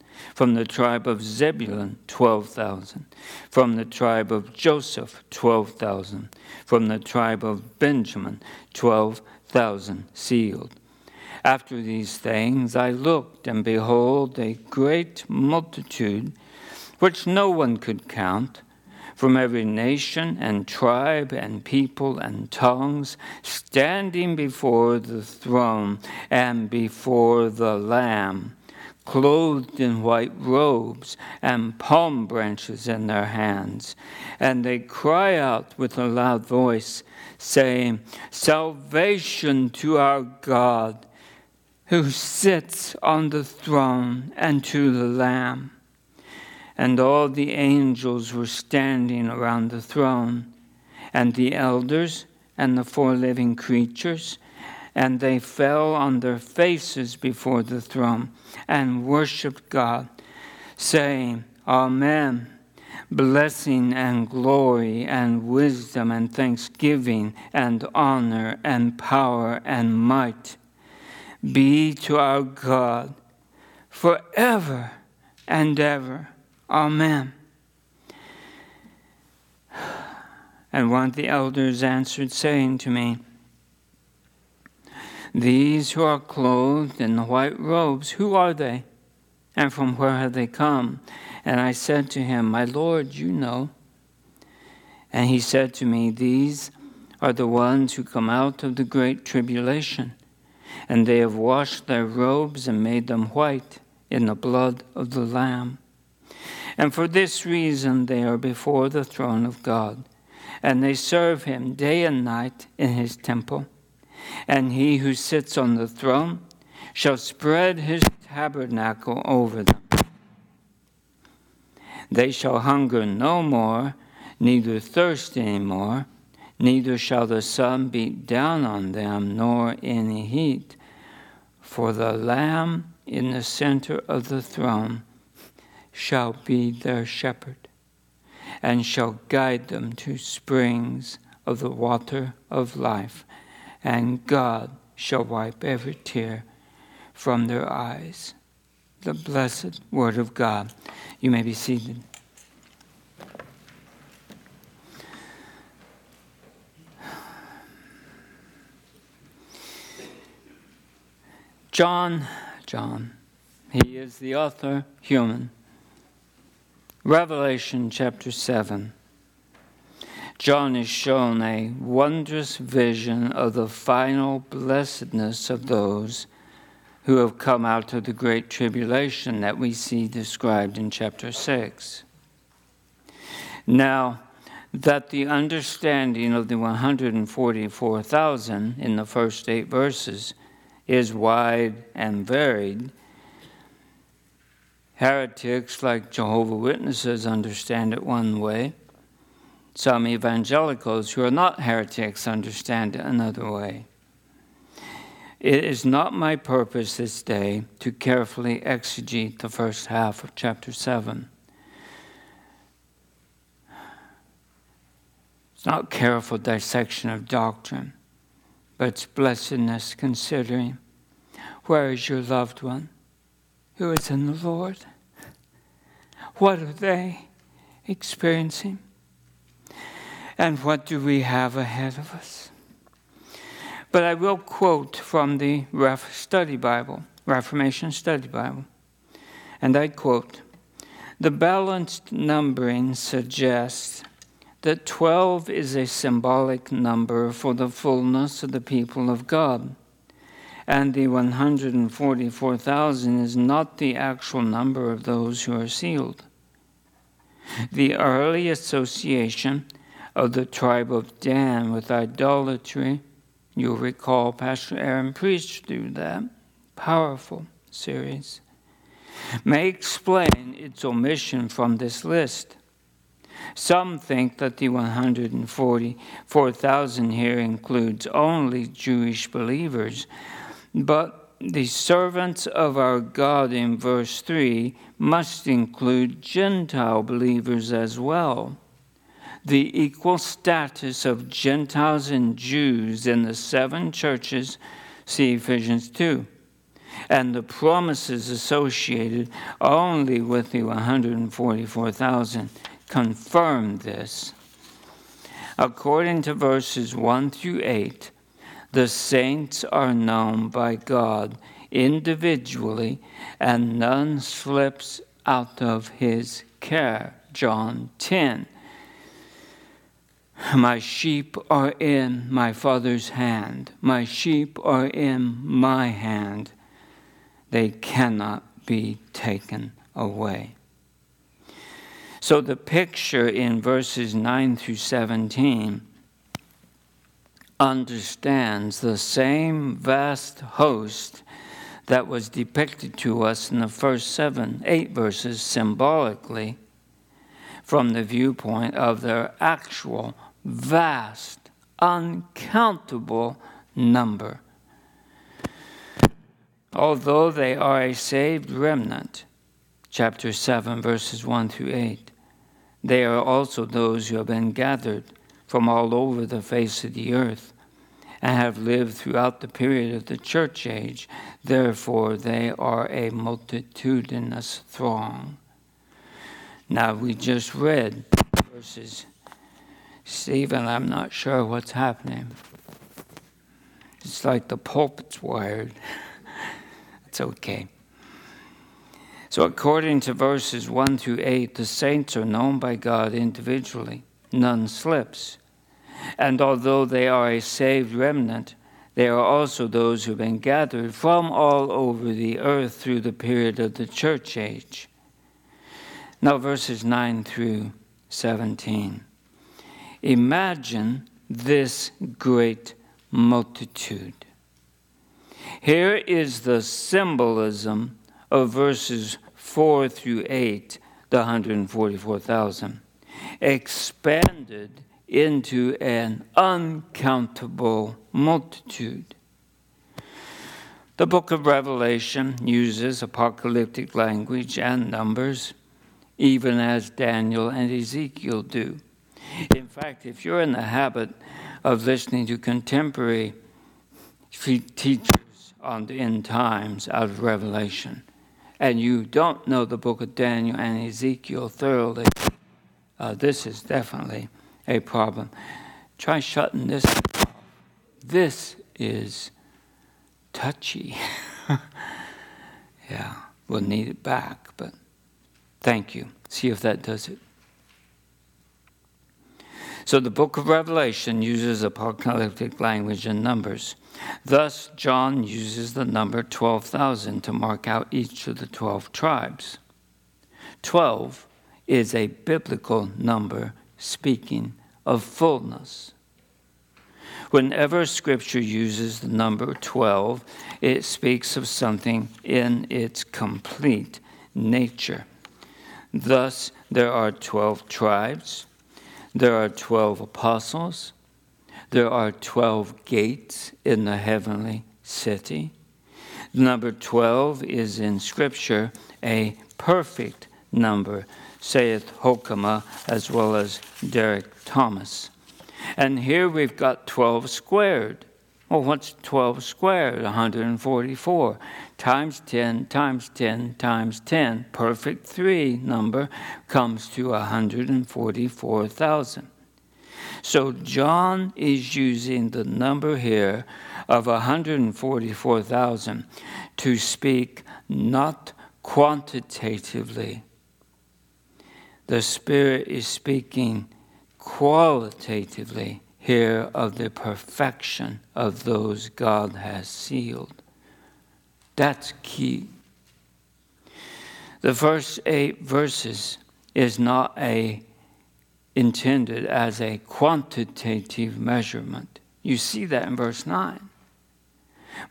From 0.33 0.53
the 0.53 0.65
tribe 0.65 1.07
of 1.07 1.21
Zebulun, 1.21 1.97
12,000. 2.07 3.05
From 3.49 3.75
the 3.75 3.85
tribe 3.85 4.31
of 4.31 4.53
Joseph, 4.53 5.23
12,000. 5.29 6.29
From 6.65 6.87
the 6.87 6.99
tribe 6.99 7.43
of 7.43 7.79
Benjamin, 7.79 8.41
12,000 8.73 10.05
sealed. 10.13 10.75
After 11.43 11.81
these 11.81 12.17
things 12.17 12.75
I 12.75 12.91
looked, 12.91 13.47
and 13.47 13.63
behold, 13.63 14.37
a 14.37 14.53
great 14.69 15.25
multitude, 15.27 16.33
which 16.99 17.25
no 17.25 17.49
one 17.49 17.77
could 17.77 18.07
count, 18.07 18.61
from 19.15 19.37
every 19.37 19.65
nation 19.65 20.37
and 20.39 20.67
tribe 20.67 21.31
and 21.31 21.63
people 21.63 22.17
and 22.17 22.49
tongues, 22.49 23.17
standing 23.43 24.35
before 24.35 24.99
the 24.99 25.21
throne 25.21 25.99
and 26.29 26.69
before 26.69 27.49
the 27.49 27.77
Lamb 27.77 28.55
clothed 29.05 29.79
in 29.79 30.03
white 30.03 30.31
robes 30.37 31.17
and 31.41 31.77
palm 31.79 32.27
branches 32.27 32.87
in 32.87 33.07
their 33.07 33.25
hands. 33.25 33.95
And 34.39 34.63
they 34.63 34.79
cry 34.79 35.35
out 35.35 35.77
with 35.77 35.97
a 35.97 36.05
loud 36.05 36.45
voice, 36.45 37.03
saying, 37.37 38.01
Salvation 38.29 39.69
to 39.71 39.97
our 39.97 40.21
God 40.21 41.05
who 41.91 42.09
sits 42.09 42.95
on 43.03 43.29
the 43.29 43.43
throne 43.43 44.31
and 44.37 44.63
to 44.63 44.97
the 44.97 45.07
Lamb. 45.07 45.71
And 46.77 46.99
all 46.99 47.27
the 47.27 47.51
angels 47.51 48.33
were 48.33 48.45
standing 48.45 49.27
around 49.27 49.71
the 49.71 49.81
throne, 49.81 50.53
and 51.13 51.35
the 51.35 51.53
elders 51.53 52.25
and 52.57 52.77
the 52.77 52.85
four 52.85 53.13
living 53.13 53.57
creatures 53.57 54.37
and 54.93 55.19
they 55.19 55.39
fell 55.39 55.93
on 55.93 56.19
their 56.19 56.39
faces 56.39 57.15
before 57.15 57.63
the 57.63 57.81
throne 57.81 58.31
and 58.67 59.05
worshiped 59.05 59.69
God, 59.69 60.09
saying, 60.75 61.45
Amen. 61.67 62.47
Blessing 63.09 63.93
and 63.93 64.29
glory 64.29 65.05
and 65.05 65.47
wisdom 65.47 66.11
and 66.11 66.33
thanksgiving 66.33 67.33
and 67.53 67.85
honor 67.93 68.59
and 68.63 68.97
power 68.97 69.61
and 69.65 69.97
might 69.97 70.57
be 71.51 71.93
to 71.93 72.17
our 72.17 72.41
God 72.41 73.13
forever 73.89 74.91
and 75.47 75.79
ever. 75.79 76.29
Amen. 76.69 77.33
And 80.73 80.89
one 80.89 81.09
of 81.09 81.15
the 81.15 81.27
elders 81.27 81.83
answered, 81.83 82.31
saying 82.31 82.77
to 82.79 82.89
me, 82.89 83.19
these 85.33 85.91
who 85.91 86.03
are 86.03 86.19
clothed 86.19 86.99
in 86.99 87.15
the 87.15 87.23
white 87.23 87.57
robes, 87.57 88.11
who 88.11 88.35
are 88.35 88.53
they? 88.53 88.83
And 89.55 89.71
from 89.71 89.95
where 89.97 90.17
have 90.17 90.33
they 90.33 90.47
come? 90.47 90.99
And 91.45 91.59
I 91.59 91.71
said 91.71 92.09
to 92.11 92.21
him, 92.21 92.45
My 92.45 92.65
Lord, 92.65 93.15
you 93.15 93.31
know. 93.31 93.69
And 95.11 95.29
he 95.29 95.39
said 95.39 95.73
to 95.75 95.85
me, 95.85 96.11
These 96.11 96.71
are 97.21 97.33
the 97.33 97.47
ones 97.47 97.93
who 97.93 98.03
come 98.03 98.29
out 98.29 98.63
of 98.63 98.75
the 98.75 98.83
great 98.83 99.23
tribulation, 99.23 100.13
and 100.89 101.05
they 101.05 101.19
have 101.19 101.35
washed 101.35 101.87
their 101.87 102.05
robes 102.05 102.67
and 102.67 102.83
made 102.83 103.07
them 103.07 103.27
white 103.27 103.79
in 104.09 104.25
the 104.25 104.35
blood 104.35 104.83
of 104.95 105.11
the 105.11 105.21
Lamb. 105.21 105.77
And 106.77 106.93
for 106.93 107.07
this 107.07 107.45
reason 107.45 108.05
they 108.05 108.23
are 108.23 108.37
before 108.37 108.89
the 108.89 109.03
throne 109.03 109.45
of 109.45 109.63
God, 109.63 110.03
and 110.63 110.83
they 110.83 110.93
serve 110.93 111.43
him 111.43 111.73
day 111.73 112.03
and 112.03 112.25
night 112.25 112.67
in 112.77 112.93
his 112.93 113.15
temple 113.15 113.67
and 114.47 114.71
he 114.73 114.97
who 114.97 115.13
sits 115.13 115.57
on 115.57 115.75
the 115.75 115.87
throne 115.87 116.39
shall 116.93 117.17
spread 117.17 117.79
his 117.79 118.03
tabernacle 118.27 119.21
over 119.25 119.63
them. 119.63 119.81
They 122.11 122.31
shall 122.31 122.59
hunger 122.59 123.05
no 123.05 123.41
more, 123.41 123.95
neither 124.39 124.79
thirst 124.79 125.37
any 125.37 125.59
more, 125.59 126.05
neither 126.59 126.97
shall 126.97 127.25
the 127.25 127.41
sun 127.41 127.87
beat 127.87 128.25
down 128.25 128.65
on 128.65 128.91
them, 128.91 129.37
nor 129.37 129.75
any 129.81 130.25
heat. 130.25 130.75
For 131.61 131.93
the 131.93 132.11
Lamb 132.11 132.93
in 133.05 133.31
the 133.31 133.43
center 133.43 134.01
of 134.07 134.27
the 134.27 134.41
throne 134.41 135.03
shall 135.93 136.35
be 136.45 136.71
their 136.71 137.05
shepherd, 137.05 137.69
and 138.61 138.85
shall 138.85 139.21
guide 139.29 139.69
them 139.69 139.93
to 139.93 140.17
springs 140.17 141.17
of 141.45 141.59
the 141.59 141.71
water 141.71 142.33
of 142.49 142.75
life 142.75 143.25
and 143.83 144.25
God 144.25 144.71
shall 144.95 145.23
wipe 145.23 145.63
every 145.63 145.95
tear 145.95 146.43
from 147.13 147.47
their 147.47 147.71
eyes. 147.71 148.33
The 149.01 149.13
blessed 149.13 149.81
Word 149.91 150.17
of 150.17 150.33
God. 150.33 150.73
You 151.19 151.31
may 151.31 151.41
be 151.41 151.53
seated. 151.53 152.03
John, 161.71 162.27
John, 162.65 163.13
he 163.71 163.97
is 163.97 164.17
the 164.17 164.35
author, 164.35 164.85
human. 164.99 165.49
Revelation 167.03 167.89
chapter 167.89 168.29
7. 168.29 168.93
John 170.41 170.75
is 170.75 170.89
shown 170.89 171.41
a 171.43 171.71
wondrous 171.79 172.57
vision 172.57 173.31
of 173.31 173.53
the 173.53 173.67
final 173.67 174.39
blessedness 174.39 175.51
of 175.51 175.67
those 175.67 176.25
who 177.03 177.17
have 177.17 177.37
come 177.37 177.63
out 177.63 177.93
of 177.93 178.05
the 178.05 178.13
great 178.13 178.49
tribulation 178.49 179.41
that 179.41 179.59
we 179.59 179.71
see 179.71 180.07
described 180.07 180.79
in 180.79 180.89
chapter 180.89 181.31
6. 181.31 182.03
Now, 183.67 184.21
that 184.73 185.11
the 185.11 185.27
understanding 185.27 186.33
of 186.33 186.47
the 186.47 186.57
144,000 186.57 188.75
in 188.79 188.95
the 188.95 189.05
first 189.05 189.47
eight 189.47 189.67
verses 189.67 190.33
is 190.87 191.13
wide 191.13 191.83
and 191.93 192.25
varied, 192.25 192.91
heretics 194.95 195.83
like 195.83 196.09
Jehovah 196.09 196.55
Witnesses 196.55 197.27
understand 197.27 197.93
it 197.93 198.01
one 198.01 198.39
way 198.39 198.73
some 199.73 200.07
evangelicals 200.07 201.11
who 201.11 201.23
are 201.23 201.31
not 201.31 201.61
heretics 201.61 202.27
understand 202.27 202.95
it 202.95 203.01
another 203.01 203.49
way. 203.49 203.85
It 205.39 205.63
is 205.63 205.85
not 205.85 206.13
my 206.13 206.35
purpose 206.35 206.97
this 206.97 207.23
day 207.23 207.63
to 207.79 207.91
carefully 207.91 208.59
exegete 208.61 209.39
the 209.39 209.49
first 209.49 209.87
half 209.87 210.23
of 210.23 210.35
chapter 210.35 210.71
7. 210.71 211.29
It's 215.55 215.65
not 215.65 215.89
careful 215.89 216.37
dissection 216.37 217.09
of 217.09 217.27
doctrine, 217.27 217.93
but 218.77 218.89
it's 218.89 219.05
blessedness 219.05 219.95
considering 219.95 220.77
where 221.65 221.91
is 221.91 222.09
your 222.09 222.21
loved 222.21 222.61
one 222.61 222.89
who 223.77 223.91
is 223.91 224.11
in 224.11 224.27
the 224.27 224.47
Lord? 224.47 224.77
What 226.35 226.59
are 226.59 226.73
they 226.73 227.29
experiencing? 227.87 228.77
And 230.41 230.57
what 230.63 230.85
do 230.87 230.99
we 230.99 231.21
have 231.21 231.55
ahead 231.55 231.99
of 231.99 232.15
us? 232.15 232.49
But 233.91 234.01
I 234.01 234.15
will 234.15 234.39
quote 234.39 234.95
from 234.95 235.37
the 235.37 235.65
Ref 235.71 236.11
Study 236.11 236.57
Bible, 236.57 237.03
Reformation 237.27 237.91
Study 237.91 238.27
Bible, 238.27 238.65
and 239.61 239.77
I 239.77 239.89
quote 239.89 240.41
The 241.19 241.29
balanced 241.29 242.11
numbering 242.11 242.95
suggests 242.95 244.03
that 244.61 244.87
12 244.87 245.47
is 245.47 245.75
a 245.75 245.85
symbolic 245.85 246.71
number 246.71 247.31
for 247.31 247.53
the 247.53 247.69
fullness 247.69 248.41
of 248.41 248.51
the 248.51 248.61
people 248.61 249.11
of 249.11 249.27
God, 249.27 249.75
and 250.65 250.95
the 250.95 251.07
144,000 251.07 253.23
is 253.23 253.37
not 253.37 253.77
the 253.77 253.95
actual 253.95 254.41
number 254.41 254.91
of 254.91 255.03
those 255.03 255.43
who 255.43 255.53
are 255.53 255.67
sealed. 255.67 256.23
The 257.71 257.95
early 257.95 258.49
association 258.49 259.67
of 260.15 260.31
the 260.33 260.45
tribe 260.45 260.91
of 260.91 261.19
Dan 261.19 261.71
with 261.71 261.89
idolatry. 261.91 263.01
You'll 263.55 263.77
recall 263.77 264.33
Pastor 264.33 264.77
Aaron 264.77 265.13
preached 265.13 265.67
through 265.67 265.91
that 265.91 266.23
powerful 266.75 267.45
series. 267.69 268.41
May 269.45 269.67
explain 269.67 270.55
its 270.57 270.83
omission 270.83 271.47
from 271.49 271.77
this 271.77 272.03
list. 272.03 272.57
Some 273.55 273.99
think 273.99 274.37
that 274.37 274.57
the 274.57 274.69
144,000 274.69 277.11
here 277.11 277.39
includes 277.39 278.07
only 278.07 278.67
Jewish 278.67 279.27
believers, 279.27 280.07
but 280.73 281.33
the 281.39 281.65
servants 281.65 282.47
of 282.47 282.77
our 282.77 282.99
God 282.99 283.51
in 283.51 283.77
verse 283.77 284.21
3 284.21 284.73
must 284.99 285.47
include 285.47 286.21
Gentile 286.21 287.03
believers 287.03 287.73
as 287.73 287.99
well 287.99 288.57
the 289.45 289.79
equal 289.79 290.17
status 290.17 291.05
of 291.05 291.29
Gentiles 291.29 292.09
and 292.09 292.37
Jews 292.37 293.07
in 293.07 293.23
the 293.23 293.33
seven 293.33 293.91
churches, 293.91 294.57
see 295.05 295.33
Ephesians 295.33 295.89
2. 295.89 296.25
and 297.09 297.33
the 297.33 297.43
promises 297.43 298.29
associated 298.29 299.29
only 299.59 300.21
with 300.21 300.51
the 300.51 300.63
144,000 300.63 302.49
confirm 302.89 303.77
this. 303.77 304.33
According 305.57 306.23
to 306.23 306.33
verses 306.33 306.95
1 306.95 307.31
through 307.31 307.61
8, 307.63 308.11
the 308.73 308.87
saints 308.87 309.63
are 309.65 309.93
known 309.93 310.49
by 310.49 310.75
God 310.75 311.37
individually, 311.71 312.99
and 313.39 313.79
none 313.79 314.19
slips 314.19 315.01
out 315.25 315.61
of 315.61 315.87
his 315.89 316.43
care. 316.59 317.15
John 317.33 317.89
10. 317.99 318.45
My 320.55 320.79
sheep 320.79 321.37
are 321.49 321.73
in 321.79 322.27
my 322.29 322.51
Father's 322.51 323.09
hand. 323.09 323.71
My 323.79 324.03
sheep 324.03 324.59
are 324.63 324.87
in 324.87 325.37
my 325.43 325.87
hand. 325.87 326.51
They 327.51 327.69
cannot 327.69 328.65
be 328.65 328.97
taken 329.13 329.71
away. 329.95 330.55
So 332.19 332.41
the 332.41 332.55
picture 332.55 333.27
in 333.27 333.61
verses 333.61 334.13
9 334.13 334.57
through 334.57 334.75
17 334.75 335.81
understands 337.59 338.81
the 338.81 338.97
same 338.97 339.75
vast 339.77 340.41
host 340.41 341.23
that 341.85 342.07
was 342.07 342.29
depicted 342.29 342.97
to 342.97 343.23
us 343.23 343.51
in 343.51 343.59
the 343.59 343.67
first 343.67 344.11
seven, 344.11 344.63
eight 344.65 344.91
verses 344.91 345.41
symbolically 345.41 346.57
from 347.63 347.89
the 347.89 348.03
viewpoint 348.03 348.75
of 348.75 349.01
their 349.01 349.33
actual, 349.39 350.15
vast, 350.43 351.49
uncountable 351.79 353.37
number. 353.75 354.39
Although 356.73 357.31
they 357.31 357.55
are 357.55 357.81
a 357.81 357.93
saved 357.93 358.49
remnant, 358.49 359.25
chapter 359.89 360.31
7, 360.31 360.81
verses 360.81 361.25
1 361.25 361.49
through 361.49 361.73
8, 361.73 362.11
they 362.83 363.03
are 363.03 363.21
also 363.21 363.65
those 363.65 364.07
who 364.07 364.17
have 364.17 364.27
been 364.27 364.51
gathered 364.51 365.03
from 365.45 365.67
all 365.67 365.93
over 365.93 366.25
the 366.25 366.41
face 366.41 366.83
of 366.83 366.93
the 366.93 367.13
earth 367.13 367.53
and 368.21 368.37
have 368.37 368.57
lived 368.57 368.93
throughout 368.93 369.41
the 369.41 369.47
period 369.47 369.93
of 369.93 370.05
the 370.05 370.17
church 370.17 370.65
age. 370.65 371.09
Therefore, 371.43 372.15
they 372.17 372.51
are 372.57 372.89
a 372.89 373.09
multitudinous 373.09 374.61
throng. 374.67 375.37
Now, 376.69 376.93
we 376.93 377.13
just 377.13 377.53
read 377.53 378.05
verses. 378.53 379.05
Stephen, 380.11 380.67
I'm 380.67 380.87
not 380.87 381.13
sure 381.13 381.45
what's 381.45 381.71
happening. 381.71 382.27
It's 384.03 384.25
like 384.25 384.49
the 384.49 384.57
pulpit's 384.57 385.23
wired. 385.23 385.71
it's 387.07 387.21
okay. 387.21 387.69
So, 389.29 389.43
according 389.43 390.01
to 390.01 390.13
verses 390.13 390.69
1 390.69 390.97
through 390.97 391.19
8, 391.21 391.55
the 391.55 391.65
saints 391.65 392.17
are 392.17 392.25
known 392.25 392.59
by 392.59 392.75
God 392.75 393.13
individually. 393.13 394.03
None 394.33 394.67
slips. 394.67 395.37
And 396.17 396.41
although 396.41 396.83
they 396.83 397.07
are 397.07 397.31
a 397.31 397.39
saved 397.39 397.95
remnant, 397.95 398.55
they 398.95 399.07
are 399.07 399.23
also 399.23 399.65
those 399.65 400.03
who've 400.03 400.17
been 400.17 400.39
gathered 400.39 400.93
from 400.93 401.31
all 401.31 401.71
over 401.71 402.11
the 402.11 402.37
earth 402.39 402.75
through 402.75 402.99
the 402.99 403.13
period 403.13 403.59
of 403.61 403.75
the 403.75 403.87
church 403.87 404.35
age. 404.35 404.89
Now, 406.21 406.37
verses 406.37 406.83
9 406.83 407.23
through 407.23 407.71
17. 408.09 409.05
Imagine 410.01 411.07
this 411.29 411.91
great 412.17 412.73
multitude. 413.11 414.25
Here 415.61 415.95
is 415.95 416.41
the 416.41 416.61
symbolism 416.61 417.99
of 418.31 418.49
verses 418.49 419.17
4 419.35 419.89
through 419.89 420.25
8, 420.27 420.79
the 421.09 421.17
144,000, 421.17 422.81
expanded 423.41 424.81
into 425.07 425.75
an 425.79 426.23
uncountable 426.35 427.97
multitude. 428.11 429.13
The 430.97 431.07
book 431.07 431.31
of 431.31 431.45
Revelation 431.45 432.35
uses 432.43 433.03
apocalyptic 433.03 433.93
language 433.93 434.57
and 434.57 434.89
numbers, 434.89 435.53
even 436.17 436.59
as 436.59 436.89
Daniel 436.89 437.49
and 437.49 437.71
Ezekiel 437.71 438.43
do. 438.43 438.79
In 439.55 439.67
fact, 439.67 440.05
if 440.05 440.25
you're 440.25 440.41
in 440.41 440.51
the 440.51 440.61
habit 440.61 441.09
of 441.63 441.85
listening 441.85 442.25
to 442.27 442.37
contemporary 442.37 443.33
teachers 444.31 445.53
on 445.61 445.85
the 445.85 445.99
end 445.99 446.25
times 446.25 446.87
out 446.89 447.03
of 447.03 447.21
Revelation, 447.21 448.03
and 448.59 448.79
you 448.79 449.03
don't 449.03 449.47
know 449.47 449.65
the 449.65 449.77
book 449.77 450.01
of 450.01 450.15
Daniel 450.15 450.55
and 450.57 450.87
Ezekiel 450.87 451.49
thoroughly, 451.49 452.05
uh, 452.99 453.13
this 453.13 453.47
is 453.47 453.61
definitely 453.63 454.29
a 454.67 454.79
problem. 454.79 455.29
Try 455.97 456.19
shutting 456.19 456.67
this 456.67 456.85
off. 456.85 457.25
This 458.03 458.55
is 458.77 459.31
touchy. 460.33 460.97
yeah, 462.89 463.15
we'll 463.47 463.61
need 463.61 463.87
it 463.87 464.03
back, 464.03 464.49
but 464.57 464.73
thank 465.61 465.95
you. 465.95 466.09
See 466.29 466.49
if 466.49 466.59
that 466.61 466.81
does 466.81 467.07
it. 467.07 467.19
So 469.85 469.99
the 469.99 470.11
book 470.11 470.37
of 470.37 470.47
Revelation 470.47 471.21
uses 471.21 471.63
apocalyptic 471.63 472.59
language 472.59 473.05
and 473.05 473.23
numbers. 473.23 473.75
Thus, 474.25 474.71
John 474.75 475.23
uses 475.23 475.73
the 475.73 475.85
number 475.85 476.23
12,000 476.23 477.21
to 477.21 477.33
mark 477.33 477.67
out 477.67 477.87
each 477.91 478.27
of 478.27 478.37
the 478.37 478.47
12 478.47 478.91
tribes. 478.91 479.57
12 480.61 481.27
is 481.67 481.95
a 481.95 482.07
biblical 482.07 482.89
number 482.97 483.53
speaking 483.77 484.53
of 484.85 485.03
fullness. 485.03 485.93
Whenever 487.31 487.85
Scripture 487.85 488.41
uses 488.41 488.99
the 488.99 489.07
number 489.07 489.53
12, 489.53 490.23
it 490.59 490.83
speaks 490.83 491.37
of 491.37 491.47
something 491.47 492.09
in 492.23 492.67
its 492.69 493.03
complete 493.03 493.99
nature. 494.35 495.05
Thus, 495.93 496.51
there 496.69 496.91
are 496.91 497.11
12 497.11 497.67
tribes, 497.67 498.45
there 499.13 499.35
are 499.35 499.49
12 499.49 500.01
apostles, 500.01 500.93
there 501.71 501.89
are 501.89 502.11
12 502.11 502.85
gates 502.85 503.51
in 503.63 503.85
the 503.85 503.97
heavenly 503.97 504.63
city. 504.83 505.51
Number 506.33 506.71
12 506.71 507.43
is 507.43 507.79
in 507.79 507.99
Scripture 507.99 508.71
a 509.03 509.37
perfect 509.57 510.27
number 510.51 511.05
saith 511.39 511.91
Hoekema 511.99 512.63
as 512.87 513.09
well 513.09 513.35
as 513.35 513.59
Derek 513.87 514.25
Thomas. 514.45 515.09
And 515.75 515.99
here 515.99 516.29
we've 516.29 516.55
got 516.55 516.87
12 516.87 517.29
squared. 517.29 518.05
Well, 518.51 518.63
what's 518.63 518.95
12 519.01 519.43
squared? 519.45 520.03
144 520.03 521.39
times 521.77 522.21
10 522.25 522.65
times 522.65 523.07
10 523.07 523.55
times 523.55 524.01
10. 524.01 524.47
Perfect 524.51 525.07
3 525.07 525.61
number 525.63 526.09
comes 526.49 526.89
to 526.89 527.11
144,000. 527.11 529.27
So 530.21 530.51
John 530.51 531.31
is 531.37 531.77
using 531.77 532.31
the 532.31 532.43
number 532.43 532.97
here 532.97 533.45
of 533.87 534.07
144,000 534.07 536.05
to 536.57 536.77
speak 536.77 537.43
not 537.69 538.33
quantitatively 538.63 540.25
the 541.87 542.01
Spirit 542.01 542.67
is 542.69 542.87
speaking 542.87 543.67
qualitatively 544.17 545.81
here 546.03 546.49
of 546.55 546.79
the 546.79 546.89
perfection 546.89 547.99
of 548.15 548.43
those 548.43 548.89
God 548.89 549.33
has 549.33 549.67
sealed. 549.69 550.33
That's 551.55 551.93
key. 552.01 552.47
The 554.41 554.55
first 554.55 554.99
eight 555.05 555.43
verses 555.43 556.17
is 556.55 556.79
not 556.79 557.13
a 557.19 557.61
intended 558.55 559.27
as 559.27 559.61
a 559.61 559.77
quantitative 559.77 561.19
measurement. 561.19 561.99
You 562.23 562.35
see 562.35 562.65
that 562.65 562.87
in 562.87 562.95
verse 562.95 563.27
9. 563.27 563.69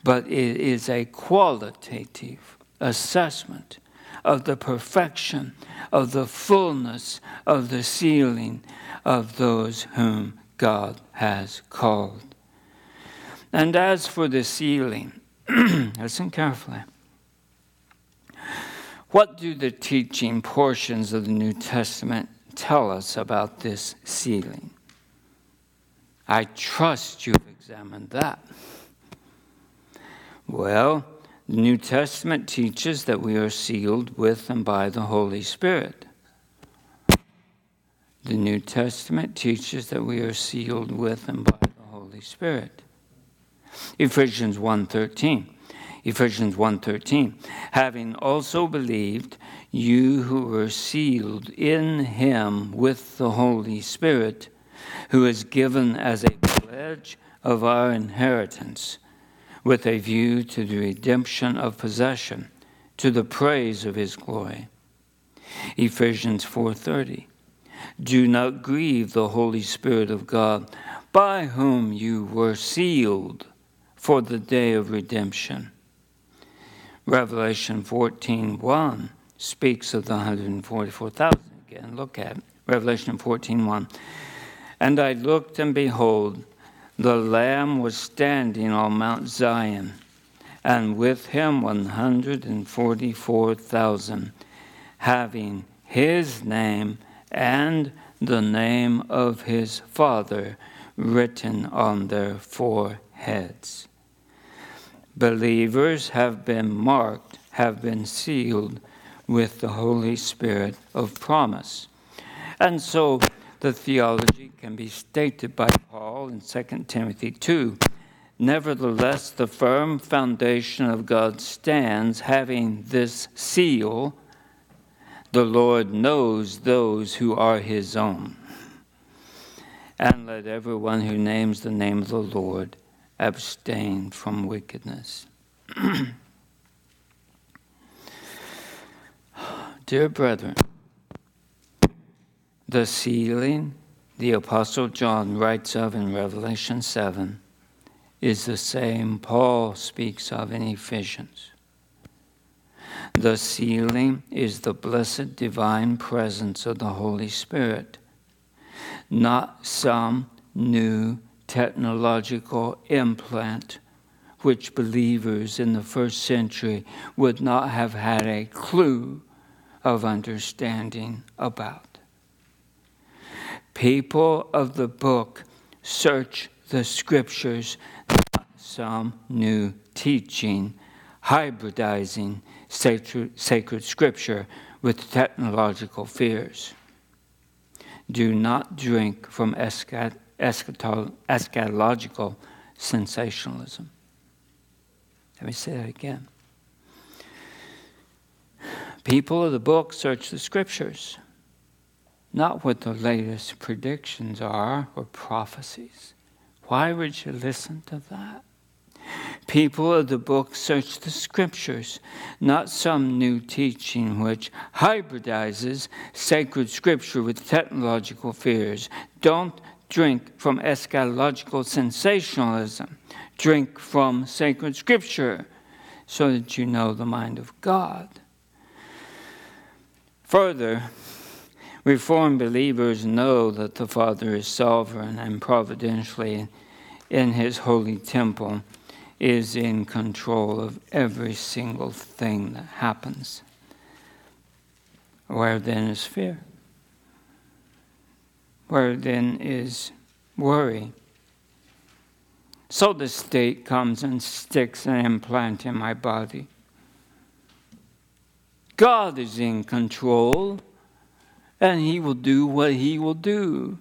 But 0.05 0.29
it 0.29 0.57
is 0.57 0.89
a 0.89 1.07
qualitative 1.07 2.57
assessment 2.79 3.79
of 4.25 4.45
the 4.45 4.57
perfection, 4.57 5.55
of 5.93 6.13
the 6.13 6.27
fullness 6.27 7.21
of 7.47 7.69
the 7.69 7.83
sealing 7.83 8.63
of 9.05 9.37
those 9.39 9.83
whom 9.95 10.40
God 10.61 11.01
has 11.13 11.63
called. 11.71 12.35
And 13.51 13.75
as 13.75 14.07
for 14.07 14.29
the 14.29 14.45
sealing, 14.45 15.19
listen 15.49 16.31
carefully. 16.31 16.83
What 19.09 19.39
do 19.39 19.55
the 19.55 19.71
teaching 19.71 20.43
portions 20.43 21.15
of 21.15 21.25
the 21.25 21.33
New 21.33 21.55
Testament 21.55 22.29
tell 22.57 22.91
us 22.91 23.17
about 23.17 23.61
this 23.61 23.95
sealing? 24.05 24.69
I 26.29 26.45
trust 26.45 27.27
you've 27.27 27.49
examined 27.49 28.11
that. 28.11 28.45
Well, 30.47 31.07
The 31.49 31.57
New 31.57 31.79
Testament 31.79 32.47
teaches 32.47 33.05
that 33.05 33.23
we 33.23 33.37
are 33.37 33.49
sealed 33.49 34.19
with 34.19 34.51
and 34.51 34.63
by 34.63 34.91
the 34.91 35.07
Holy 35.09 35.43
Spirit. 35.43 36.05
The 38.31 38.37
New 38.37 38.61
Testament 38.61 39.35
teaches 39.35 39.89
that 39.89 40.05
we 40.05 40.21
are 40.21 40.33
sealed 40.33 40.93
with 40.93 41.29
and 41.29 41.43
by 41.43 41.59
the 41.63 41.83
Holy 41.91 42.21
Spirit. 42.21 42.83
Ephesians 43.99 44.57
1:13. 44.57 45.47
Ephesians 46.05 46.55
1:13. 46.55 47.35
Having 47.73 48.15
also 48.15 48.69
believed, 48.69 49.37
you 49.73 50.23
who 50.23 50.43
were 50.43 50.71
sealed 50.71 51.49
in 51.49 52.05
him 52.05 52.71
with 52.71 53.19
the 53.19 53.33
Holy 53.33 53.81
Spirit, 53.81 54.49
who 55.09 55.27
is 55.27 55.43
given 55.43 55.97
as 55.97 56.23
a 56.23 56.31
pledge 56.31 57.19
of 57.43 57.65
our 57.65 57.91
inheritance, 57.91 58.99
with 59.65 59.85
a 59.89 59.99
view 59.99 60.45
to 60.45 60.65
the 60.65 60.79
redemption 60.79 61.57
of 61.57 61.79
possession, 61.79 62.49
to 62.97 63.11
the 63.11 63.25
praise 63.25 63.85
of 63.85 63.97
his 63.97 64.15
glory. 64.15 64.69
Ephesians 65.77 66.45
4:30 66.45 67.27
do 68.03 68.27
not 68.27 68.63
grieve 68.63 69.13
the 69.13 69.29
Holy 69.29 69.63
Spirit 69.63 70.11
of 70.11 70.27
God, 70.27 70.75
by 71.13 71.47
whom 71.47 71.93
you 71.93 72.25
were 72.25 72.55
sealed 72.55 73.47
for 73.97 74.23
the 74.23 74.39
day 74.39 74.73
of 74.73 74.91
redemption. 74.91 75.71
Revelation 77.07 77.83
14:1 77.83 79.11
speaks 79.37 79.95
of 79.95 80.05
the 80.05 80.17
144,000 80.17 81.41
again. 81.69 81.97
Look 81.97 82.19
at. 82.19 82.37
Revelation 82.67 83.17
14:1. 83.19 83.89
And 84.79 85.01
I 85.01 85.15
looked 85.15 85.59
and 85.59 85.75
behold, 85.75 86.45
the 86.99 87.17
Lamb 87.17 87.81
was 87.81 87.97
standing 87.97 88.71
on 88.71 88.93
Mount 88.93 89.29
Zion, 89.29 89.95
and 90.63 90.97
with 90.97 91.27
him 91.27 91.63
144,000, 91.63 94.33
having 94.99 95.65
his 95.85 96.45
name 96.45 96.99
and 97.31 97.93
the 98.21 98.43
name 98.43 99.03
of 99.09 99.43
his 99.43 99.81
Father 99.89 100.57
written 100.97 101.67
on 101.67 102.09
their 102.09 102.35
foreheads. 102.35 103.89
Believers 105.17 106.11
have 106.11 106.45
been 106.45 106.75
marked, 106.75 107.39
have 107.53 107.83
been 107.83 108.07
sealed 108.07 108.81
with 109.27 109.61
the 109.61 109.69
Holy 109.69 110.17
Spirit 110.17 110.77
of 110.95 111.19
promise. 111.21 111.89
And 112.59 112.81
so 112.81 113.21
the 113.61 113.73
theology 113.73 114.53
can 114.59 114.77
be 114.77 114.89
stated 114.89 115.55
by 115.55 115.69
Paul 115.91 116.29
in 116.29 116.41
2 116.41 116.85
Timothy 116.89 117.31
2. 117.31 117.79
Nevertheless, 118.39 119.31
the 119.31 119.47
firm 119.47 119.99
foundation 119.99 120.87
of 120.87 121.05
God 121.05 121.41
stands, 121.41 122.21
having 122.21 122.85
this 122.89 123.29
seal 123.35 124.15
the 125.33 125.45
Lord 125.45 125.93
knows 125.93 126.61
those 126.61 127.15
who 127.15 127.35
are 127.35 127.59
his 127.61 127.97
own. 127.97 128.37
And 129.99 130.27
let 130.27 130.47
everyone 130.47 131.03
who 131.03 131.19
names 131.19 131.61
the 131.61 131.71
name 131.71 131.99
of 131.99 132.09
the 132.09 132.19
Lord 132.19 132.77
abstain 133.19 134.11
from 134.11 134.47
wickedness. 134.47 135.27
Dear 139.87 140.09
brethren, 140.09 140.55
the 142.69 142.87
sealing 142.87 143.75
the 144.19 144.33
Apostle 144.33 144.89
John 144.89 145.37
writes 145.39 145.75
of 145.75 145.95
in 145.95 146.15
Revelation 146.15 146.83
7 146.83 147.41
is 148.21 148.45
the 148.45 148.57
same 148.57 149.19
Paul 149.19 149.75
speaks 149.75 150.31
of 150.31 150.53
in 150.53 150.63
Ephesians. 150.63 151.50
The 153.15 153.37
sealing 153.37 154.23
is 154.31 154.61
the 154.61 154.73
blessed 154.73 155.37
divine 155.37 155.97
presence 155.97 156.67
of 156.67 156.79
the 156.79 156.95
Holy 156.95 157.29
Spirit, 157.29 157.99
not 159.11 159.67
some 159.67 160.31
new 160.55 161.19
technological 161.47 162.79
implant 162.89 163.79
which 164.41 164.75
believers 164.75 165.61
in 165.61 165.75
the 165.75 165.83
first 165.83 166.23
century 166.23 166.85
would 167.17 167.41
not 167.41 167.71
have 167.71 167.93
had 167.93 168.27
a 168.27 168.47
clue 168.47 169.23
of 169.85 170.05
understanding 170.05 171.23
about. 171.39 171.99
People 173.75 174.49
of 174.55 174.75
the 174.75 174.89
book 174.89 175.45
search 175.83 176.49
the 176.69 176.85
scriptures, 176.85 177.77
not 178.09 178.47
some 178.57 179.19
new 179.29 179.75
teaching, 179.95 180.75
hybridizing 181.25 182.41
sacred, 182.71 183.85
scripture 183.85 184.47
with 184.81 185.11
technological 185.11 186.07
fears. 186.07 186.73
Do 188.11 188.35
not 188.35 188.77
drink 188.77 189.29
from 189.29 189.55
eschat, 189.55 190.15
eschatological 190.39 192.37
sensationalism. 192.79 193.91
Let 195.41 195.47
me 195.47 195.53
say 195.53 195.77
that 195.77 195.89
again. 195.89 196.29
People 199.05 199.45
of 199.45 199.53
the 199.53 199.59
book 199.59 199.93
search 199.93 200.31
the 200.31 200.39
scriptures, 200.39 201.19
not 202.33 202.65
what 202.65 202.83
the 202.83 202.93
latest 202.93 203.59
predictions 203.59 204.41
are 204.41 204.89
or 204.95 205.05
prophecies. 205.05 206.15
Why 206.65 206.93
would 206.93 207.25
you 207.25 207.33
listen 207.33 207.83
to 207.87 208.01
that? 208.11 208.45
People 209.47 209.93
of 209.93 210.07
the 210.09 210.19
book 210.19 210.55
search 210.55 211.01
the 211.01 211.11
scriptures, 211.11 212.01
not 212.41 212.71
some 212.71 213.19
new 213.19 213.41
teaching 213.41 214.21
which 214.21 214.53
hybridizes 214.77 215.89
sacred 216.13 216.71
scripture 216.71 217.23
with 217.23 217.49
technological 217.49 218.33
fears. 218.33 218.89
Don't 219.21 219.61
drink 219.89 220.39
from 220.39 220.61
eschatological 220.61 221.65
sensationalism. 221.65 222.97
Drink 223.39 223.79
from 223.79 224.27
sacred 224.27 224.77
scripture 224.77 225.47
so 226.07 226.33
that 226.33 226.57
you 226.57 226.67
know 226.67 226.95
the 226.95 227.07
mind 227.07 227.39
of 227.39 227.59
God. 227.61 228.09
Further, 230.25 230.91
Reformed 231.85 232.39
believers 232.39 233.07
know 233.07 233.51
that 233.51 233.77
the 233.77 233.89
Father 233.89 234.35
is 234.35 234.47
sovereign 234.47 235.19
and 235.19 235.41
providentially 235.41 236.47
in 237.09 237.33
his 237.33 237.59
holy 237.59 237.97
temple 237.97 238.63
is 239.21 239.55
in 239.55 239.85
control 239.85 240.59
of 240.61 240.81
every 240.91 241.35
single 241.35 241.91
thing 241.91 242.55
that 242.55 242.65
happens. 242.65 243.43
Where 245.27 245.59
then 245.59 245.89
is 245.89 246.05
fear? 246.07 246.41
Where 248.69 248.97
then 248.97 249.37
is 249.41 249.93
worry? 250.37 250.93
So 252.71 252.93
the 252.93 253.09
state 253.09 253.65
comes 253.65 254.03
and 254.03 254.23
sticks 254.23 254.87
an 254.87 255.05
implant 255.05 255.67
in 255.67 255.77
my 255.77 255.93
body. 255.93 256.47
God 258.77 259.19
is 259.19 259.39
in 259.39 259.65
control, 259.65 260.61
and 261.61 261.81
He 261.81 262.01
will 262.01 262.15
do 262.15 262.47
what 262.47 262.73
He 262.73 262.99
will 262.99 263.15
do. 263.15 263.79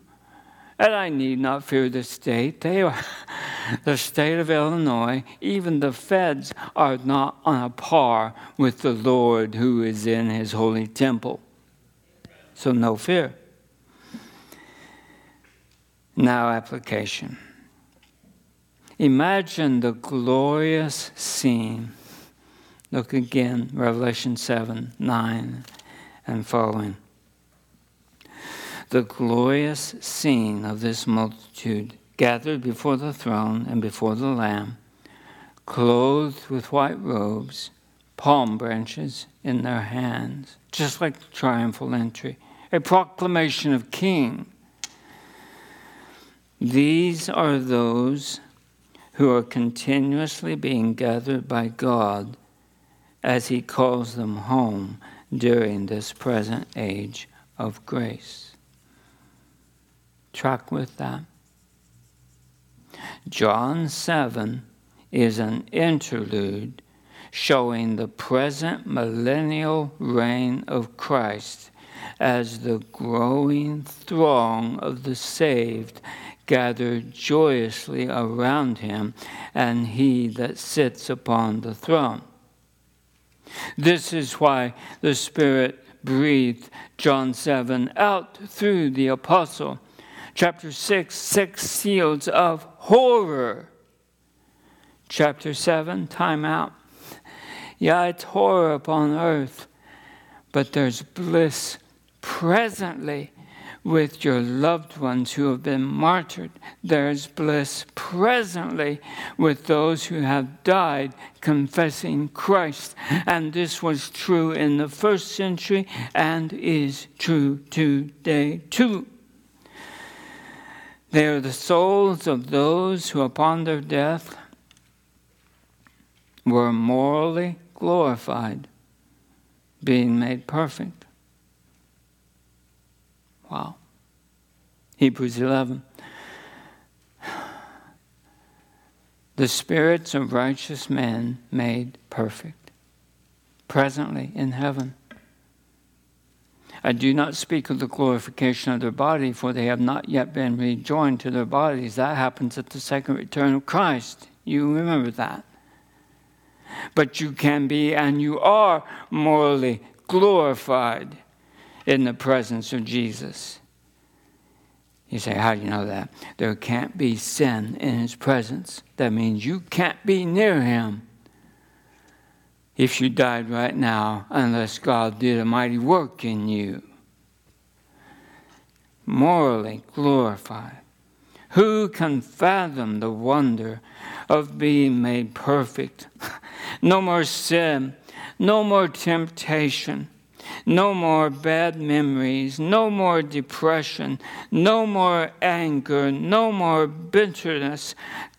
And 0.77 0.93
I 0.93 1.09
need 1.09 1.39
not 1.39 1.63
fear 1.63 1.87
the 1.87 2.03
state. 2.03 2.61
They 2.61 2.81
are 2.81 2.97
the 3.85 3.97
state 3.97 4.39
of 4.39 4.49
Illinois, 4.49 5.23
even 5.41 5.79
the 5.79 5.93
feds 5.93 6.53
are 6.75 6.97
not 6.97 7.37
on 7.45 7.63
a 7.63 7.69
par 7.69 8.33
with 8.57 8.79
the 8.79 8.93
Lord 8.93 9.55
who 9.55 9.83
is 9.83 10.05
in 10.05 10.29
his 10.29 10.53
holy 10.53 10.87
temple. 10.87 11.39
So, 12.53 12.71
no 12.71 12.95
fear. 12.95 13.35
Now, 16.15 16.49
application. 16.49 17.37
Imagine 18.97 19.79
the 19.79 19.93
glorious 19.93 21.11
scene. 21.15 21.93
Look 22.91 23.13
again, 23.13 23.69
Revelation 23.73 24.35
7 24.35 24.93
9 24.99 25.65
and 26.27 26.45
following. 26.45 26.97
The 28.89 29.03
glorious 29.03 29.95
scene 30.01 30.65
of 30.65 30.81
this 30.81 31.05
multitude 31.05 31.98
gathered 32.19 32.59
before 32.61 32.97
the 32.97 33.13
throne 33.13 33.65
and 33.69 33.81
before 33.81 34.13
the 34.13 34.27
Lamb, 34.27 34.77
clothed 35.65 36.49
with 36.49 36.69
white 36.69 36.99
robes, 37.01 37.69
palm 38.17 38.57
branches 38.57 39.25
in 39.41 39.61
their 39.61 39.83
hands, 39.83 40.57
just 40.69 40.99
like 40.99 41.17
the 41.17 41.25
triumphal 41.33 41.95
entry, 41.95 42.37
a 42.73 42.81
proclamation 42.81 43.71
of 43.71 43.89
King. 43.89 44.45
These 46.59 47.29
are 47.29 47.57
those 47.57 48.41
who 49.13 49.33
are 49.33 49.41
continuously 49.41 50.55
being 50.55 50.95
gathered 50.95 51.47
by 51.47 51.69
God 51.69 52.35
as 53.23 53.47
He 53.47 53.61
calls 53.61 54.15
them 54.15 54.35
home 54.35 54.99
during 55.33 55.85
this 55.85 56.11
present 56.11 56.67
age 56.75 57.29
of 57.57 57.85
grace. 57.85 58.51
Track 60.33 60.69
with 60.69 60.97
that. 60.97 61.21
John 63.27 63.89
7 63.89 64.63
is 65.11 65.39
an 65.39 65.67
interlude 65.71 66.81
showing 67.31 67.95
the 67.95 68.07
present 68.07 68.87
millennial 68.87 69.93
reign 69.99 70.63
of 70.67 70.97
Christ 70.97 71.71
as 72.19 72.61
the 72.61 72.79
growing 72.91 73.83
throng 73.83 74.79
of 74.79 75.03
the 75.03 75.15
saved 75.15 76.01
gather 76.45 76.99
joyously 76.99 78.07
around 78.07 78.79
him 78.79 79.13
and 79.53 79.87
he 79.87 80.27
that 80.27 80.57
sits 80.57 81.09
upon 81.09 81.61
the 81.61 81.75
throne. 81.75 82.21
This 83.77 84.13
is 84.13 84.33
why 84.33 84.73
the 85.01 85.15
Spirit 85.15 85.79
breathed 86.03 86.69
John 86.97 87.33
7 87.33 87.93
out 87.95 88.37
through 88.47 88.91
the 88.91 89.07
apostle. 89.07 89.79
Chapter 90.39 90.71
6, 90.71 91.13
six 91.13 91.69
seals 91.69 92.29
of 92.29 92.63
horror. 92.77 93.67
Chapter 95.09 95.53
7, 95.53 96.07
time 96.07 96.45
out. 96.45 96.71
Yeah, 97.77 98.05
it's 98.05 98.23
horror 98.23 98.71
upon 98.71 99.17
earth, 99.17 99.67
but 100.53 100.71
there's 100.71 101.01
bliss 101.01 101.77
presently 102.21 103.33
with 103.83 104.23
your 104.23 104.39
loved 104.39 104.95
ones 104.95 105.33
who 105.33 105.51
have 105.51 105.61
been 105.61 105.83
martyred. 105.83 106.51
There's 106.81 107.27
bliss 107.27 107.85
presently 107.93 109.01
with 109.37 109.65
those 109.65 110.05
who 110.05 110.21
have 110.21 110.63
died 110.63 111.15
confessing 111.41 112.29
Christ. 112.29 112.95
And 113.27 113.51
this 113.51 113.83
was 113.83 114.09
true 114.09 114.53
in 114.53 114.77
the 114.77 114.87
first 114.87 115.33
century 115.33 115.85
and 116.15 116.53
is 116.53 117.07
true 117.17 117.57
today 117.69 118.59
too. 118.69 119.05
They 121.11 121.25
are 121.25 121.39
the 121.39 121.53
souls 121.53 122.27
of 122.27 122.51
those 122.51 123.09
who, 123.09 123.21
upon 123.21 123.63
their 123.63 123.81
death, 123.81 124.37
were 126.45 126.71
morally 126.71 127.57
glorified, 127.73 128.67
being 129.83 130.19
made 130.19 130.45
perfect. 130.45 131.05
Wow. 133.49 133.75
Hebrews 134.97 135.39
11. 135.39 135.83
The 139.35 139.47
spirits 139.47 140.13
of 140.13 140.33
righteous 140.33 140.89
men 140.89 141.39
made 141.49 141.97
perfect, 142.09 142.71
presently 143.69 144.31
in 144.35 144.51
heaven. 144.51 144.95
I 146.83 146.93
do 146.93 147.13
not 147.13 147.35
speak 147.35 147.69
of 147.69 147.79
the 147.79 147.87
glorification 147.87 148.71
of 148.71 148.79
their 148.79 148.91
body, 148.91 149.33
for 149.33 149.51
they 149.51 149.65
have 149.65 149.81
not 149.81 150.07
yet 150.07 150.33
been 150.33 150.57
rejoined 150.57 151.19
to 151.21 151.31
their 151.31 151.45
bodies. 151.45 151.95
That 151.95 152.15
happens 152.15 152.57
at 152.57 152.69
the 152.69 152.79
second 152.79 153.15
return 153.15 153.53
of 153.53 153.65
Christ. 153.65 154.27
You 154.45 154.73
remember 154.73 155.11
that. 155.11 155.43
But 156.95 157.19
you 157.19 157.31
can 157.31 157.67
be 157.67 157.93
and 157.93 158.21
you 158.21 158.39
are 158.39 158.83
morally 159.09 159.81
glorified 160.07 161.17
in 161.85 162.03
the 162.05 162.13
presence 162.13 162.71
of 162.71 162.85
Jesus. 162.85 163.59
You 165.09 165.19
say, 165.19 165.33
How 165.33 165.55
do 165.55 165.61
you 165.61 165.69
know 165.69 165.85
that? 165.85 166.13
There 166.37 166.55
can't 166.55 166.97
be 166.97 167.15
sin 167.15 167.75
in 167.77 167.99
his 167.99 168.15
presence. 168.15 168.83
That 168.97 169.11
means 169.11 169.45
you 169.45 169.61
can't 169.61 169.97
be 170.05 170.25
near 170.25 170.61
him 170.61 171.08
if 172.79 173.01
you 173.01 173.09
died 173.09 173.49
right 173.49 173.75
now 173.75 174.25
unless 174.29 174.79
God 174.79 175.19
did 175.19 175.37
a 175.37 175.43
mighty 175.43 175.77
work 175.77 176.23
in 176.23 176.47
you. 176.47 176.81
Morally 179.05 179.83
glorified. 179.93 180.77
Who 181.49 181.89
can 181.89 182.21
fathom 182.21 183.01
the 183.01 183.11
wonder 183.11 183.81
of 184.29 184.57
being 184.57 185.01
made 185.01 185.35
perfect? 185.35 186.07
no 186.81 187.01
more 187.01 187.25
sin, 187.25 187.97
no 188.39 188.63
more 188.63 188.87
temptation 188.87 190.07
no 190.65 190.93
more 190.93 191.29
bad 191.29 191.79
memories, 191.79 192.59
no 192.59 192.89
more 192.89 193.21
depression, 193.21 194.19
no 194.51 194.85
more 194.85 195.31
anger, 195.41 196.11
no 196.11 196.51
more 196.51 196.87
bitterness. 196.87 197.93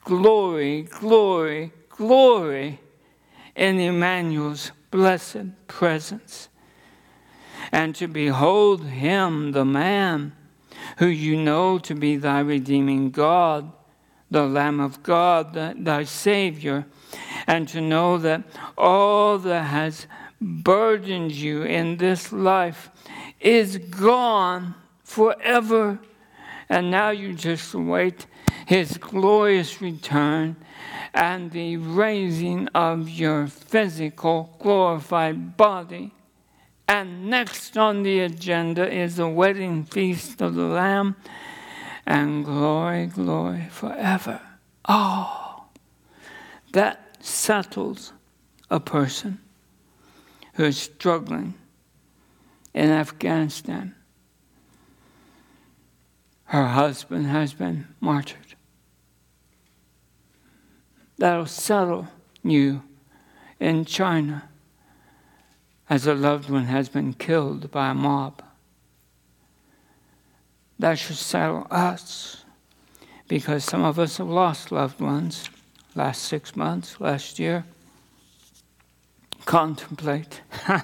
Glory, 0.05 0.83
glory, 0.83 1.72
glory 1.88 2.81
in 3.54 3.78
Emmanuel's 3.78 4.72
blessed 4.90 5.66
presence. 5.66 6.48
And 7.72 7.94
to 7.96 8.08
behold 8.08 8.84
him, 8.84 9.52
the 9.52 9.64
man 9.64 10.32
who 10.98 11.06
you 11.06 11.36
know 11.36 11.78
to 11.78 11.94
be 11.94 12.16
thy 12.16 12.40
redeeming 12.40 13.10
God, 13.10 13.70
the 14.30 14.46
Lamb 14.46 14.80
of 14.80 15.02
God, 15.02 15.54
thy 15.84 16.04
Savior, 16.04 16.86
and 17.46 17.68
to 17.68 17.80
know 17.80 18.18
that 18.18 18.42
all 18.76 19.38
that 19.38 19.64
has 19.64 20.06
burdened 20.40 21.32
you 21.32 21.62
in 21.62 21.96
this 21.98 22.32
life 22.32 22.90
is 23.40 23.78
gone 23.78 24.74
forever. 25.02 25.98
And 26.68 26.90
now 26.90 27.10
you 27.10 27.34
just 27.34 27.74
wait 27.74 28.26
his 28.66 28.96
glorious 28.96 29.82
return 29.82 30.56
and 31.14 31.51
the 31.51 31.77
raising 31.77 32.68
of 32.68 33.09
your 33.09 33.46
physical 33.46 34.57
glorified 34.59 35.57
body. 35.57 36.12
And 36.88 37.29
next 37.29 37.77
on 37.77 38.03
the 38.03 38.20
agenda 38.20 38.92
is 38.92 39.16
the 39.16 39.29
wedding 39.29 39.85
feast 39.85 40.40
of 40.40 40.55
the 40.55 40.64
Lamb 40.64 41.16
and 42.07 42.44
glory, 42.44 43.07
glory 43.07 43.68
forever. 43.70 44.40
Oh, 44.88 45.64
that 46.73 47.16
settles 47.20 48.12
a 48.70 48.81
person 48.81 49.38
who 50.55 50.64
is 50.64 50.79
struggling 50.79 51.55
in 52.75 52.90
Afghanistan. 52.90 53.94
Her 56.44 56.66
husband 56.66 57.27
has 57.27 57.55
been 57.55 57.87
martyred. 58.01 58.49
That'll 61.20 61.44
settle 61.44 62.09
you 62.42 62.83
in 63.61 63.85
China 63.85 64.48
as 65.90 66.06
a 66.06 66.14
loved 66.14 66.48
one 66.48 66.64
has 66.64 66.88
been 66.88 67.12
killed 67.12 67.70
by 67.70 67.90
a 67.90 67.94
mob. 67.94 68.42
That 70.78 70.98
should 70.98 71.16
settle 71.16 71.66
us 71.70 72.46
because 73.28 73.64
some 73.64 73.85
of 73.85 73.98
us 73.98 74.16
have 74.16 74.28
lost 74.28 74.72
loved 74.72 74.98
ones 74.98 75.50
last 75.94 76.22
six 76.22 76.56
months, 76.56 76.98
last 77.02 77.38
year 77.38 77.66
contemplate. 79.44 80.40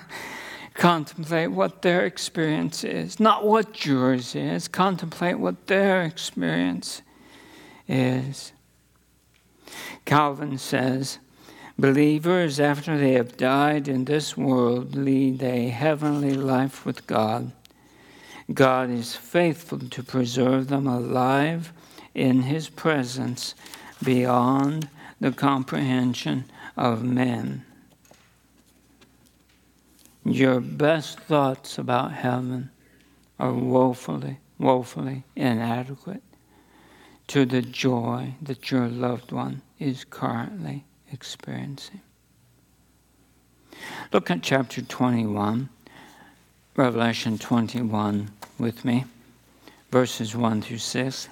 contemplate 0.74 1.50
what 1.50 1.80
their 1.80 2.04
experience 2.04 2.84
is, 2.84 3.18
not 3.18 3.46
what 3.46 3.86
yours 3.86 4.34
is. 4.34 4.68
Contemplate 4.68 5.38
what 5.38 5.66
their 5.66 6.02
experience 6.02 7.00
is. 7.88 8.52
Calvin 10.04 10.58
says, 10.58 11.18
Believers, 11.78 12.58
after 12.58 12.96
they 12.96 13.12
have 13.12 13.36
died 13.36 13.86
in 13.86 14.06
this 14.06 14.34
world, 14.34 14.94
lead 14.94 15.42
a 15.42 15.68
heavenly 15.68 16.32
life 16.32 16.86
with 16.86 17.06
God. 17.06 17.52
God 18.52 18.88
is 18.90 19.14
faithful 19.14 19.80
to 19.80 20.02
preserve 20.02 20.68
them 20.68 20.86
alive 20.86 21.72
in 22.14 22.42
His 22.42 22.70
presence 22.70 23.54
beyond 24.02 24.88
the 25.20 25.32
comprehension 25.32 26.44
of 26.76 27.02
men. 27.02 27.64
Your 30.24 30.60
best 30.60 31.20
thoughts 31.20 31.76
about 31.76 32.12
heaven 32.12 32.70
are 33.38 33.52
woefully, 33.52 34.38
woefully 34.58 35.24
inadequate 35.36 36.22
to 37.26 37.44
the 37.44 37.60
joy 37.60 38.34
that 38.40 38.70
your 38.70 38.88
loved 38.88 39.30
one 39.30 39.60
is 39.78 40.04
currently 40.04 40.84
experiencing. 41.12 42.00
Look 44.12 44.30
at 44.30 44.42
chapter 44.42 44.82
21, 44.82 45.68
Revelation 46.76 47.38
21 47.38 48.30
with 48.58 48.84
me, 48.84 49.04
verses 49.90 50.34
1 50.34 50.62
through 50.62 50.78
6. 50.78 51.28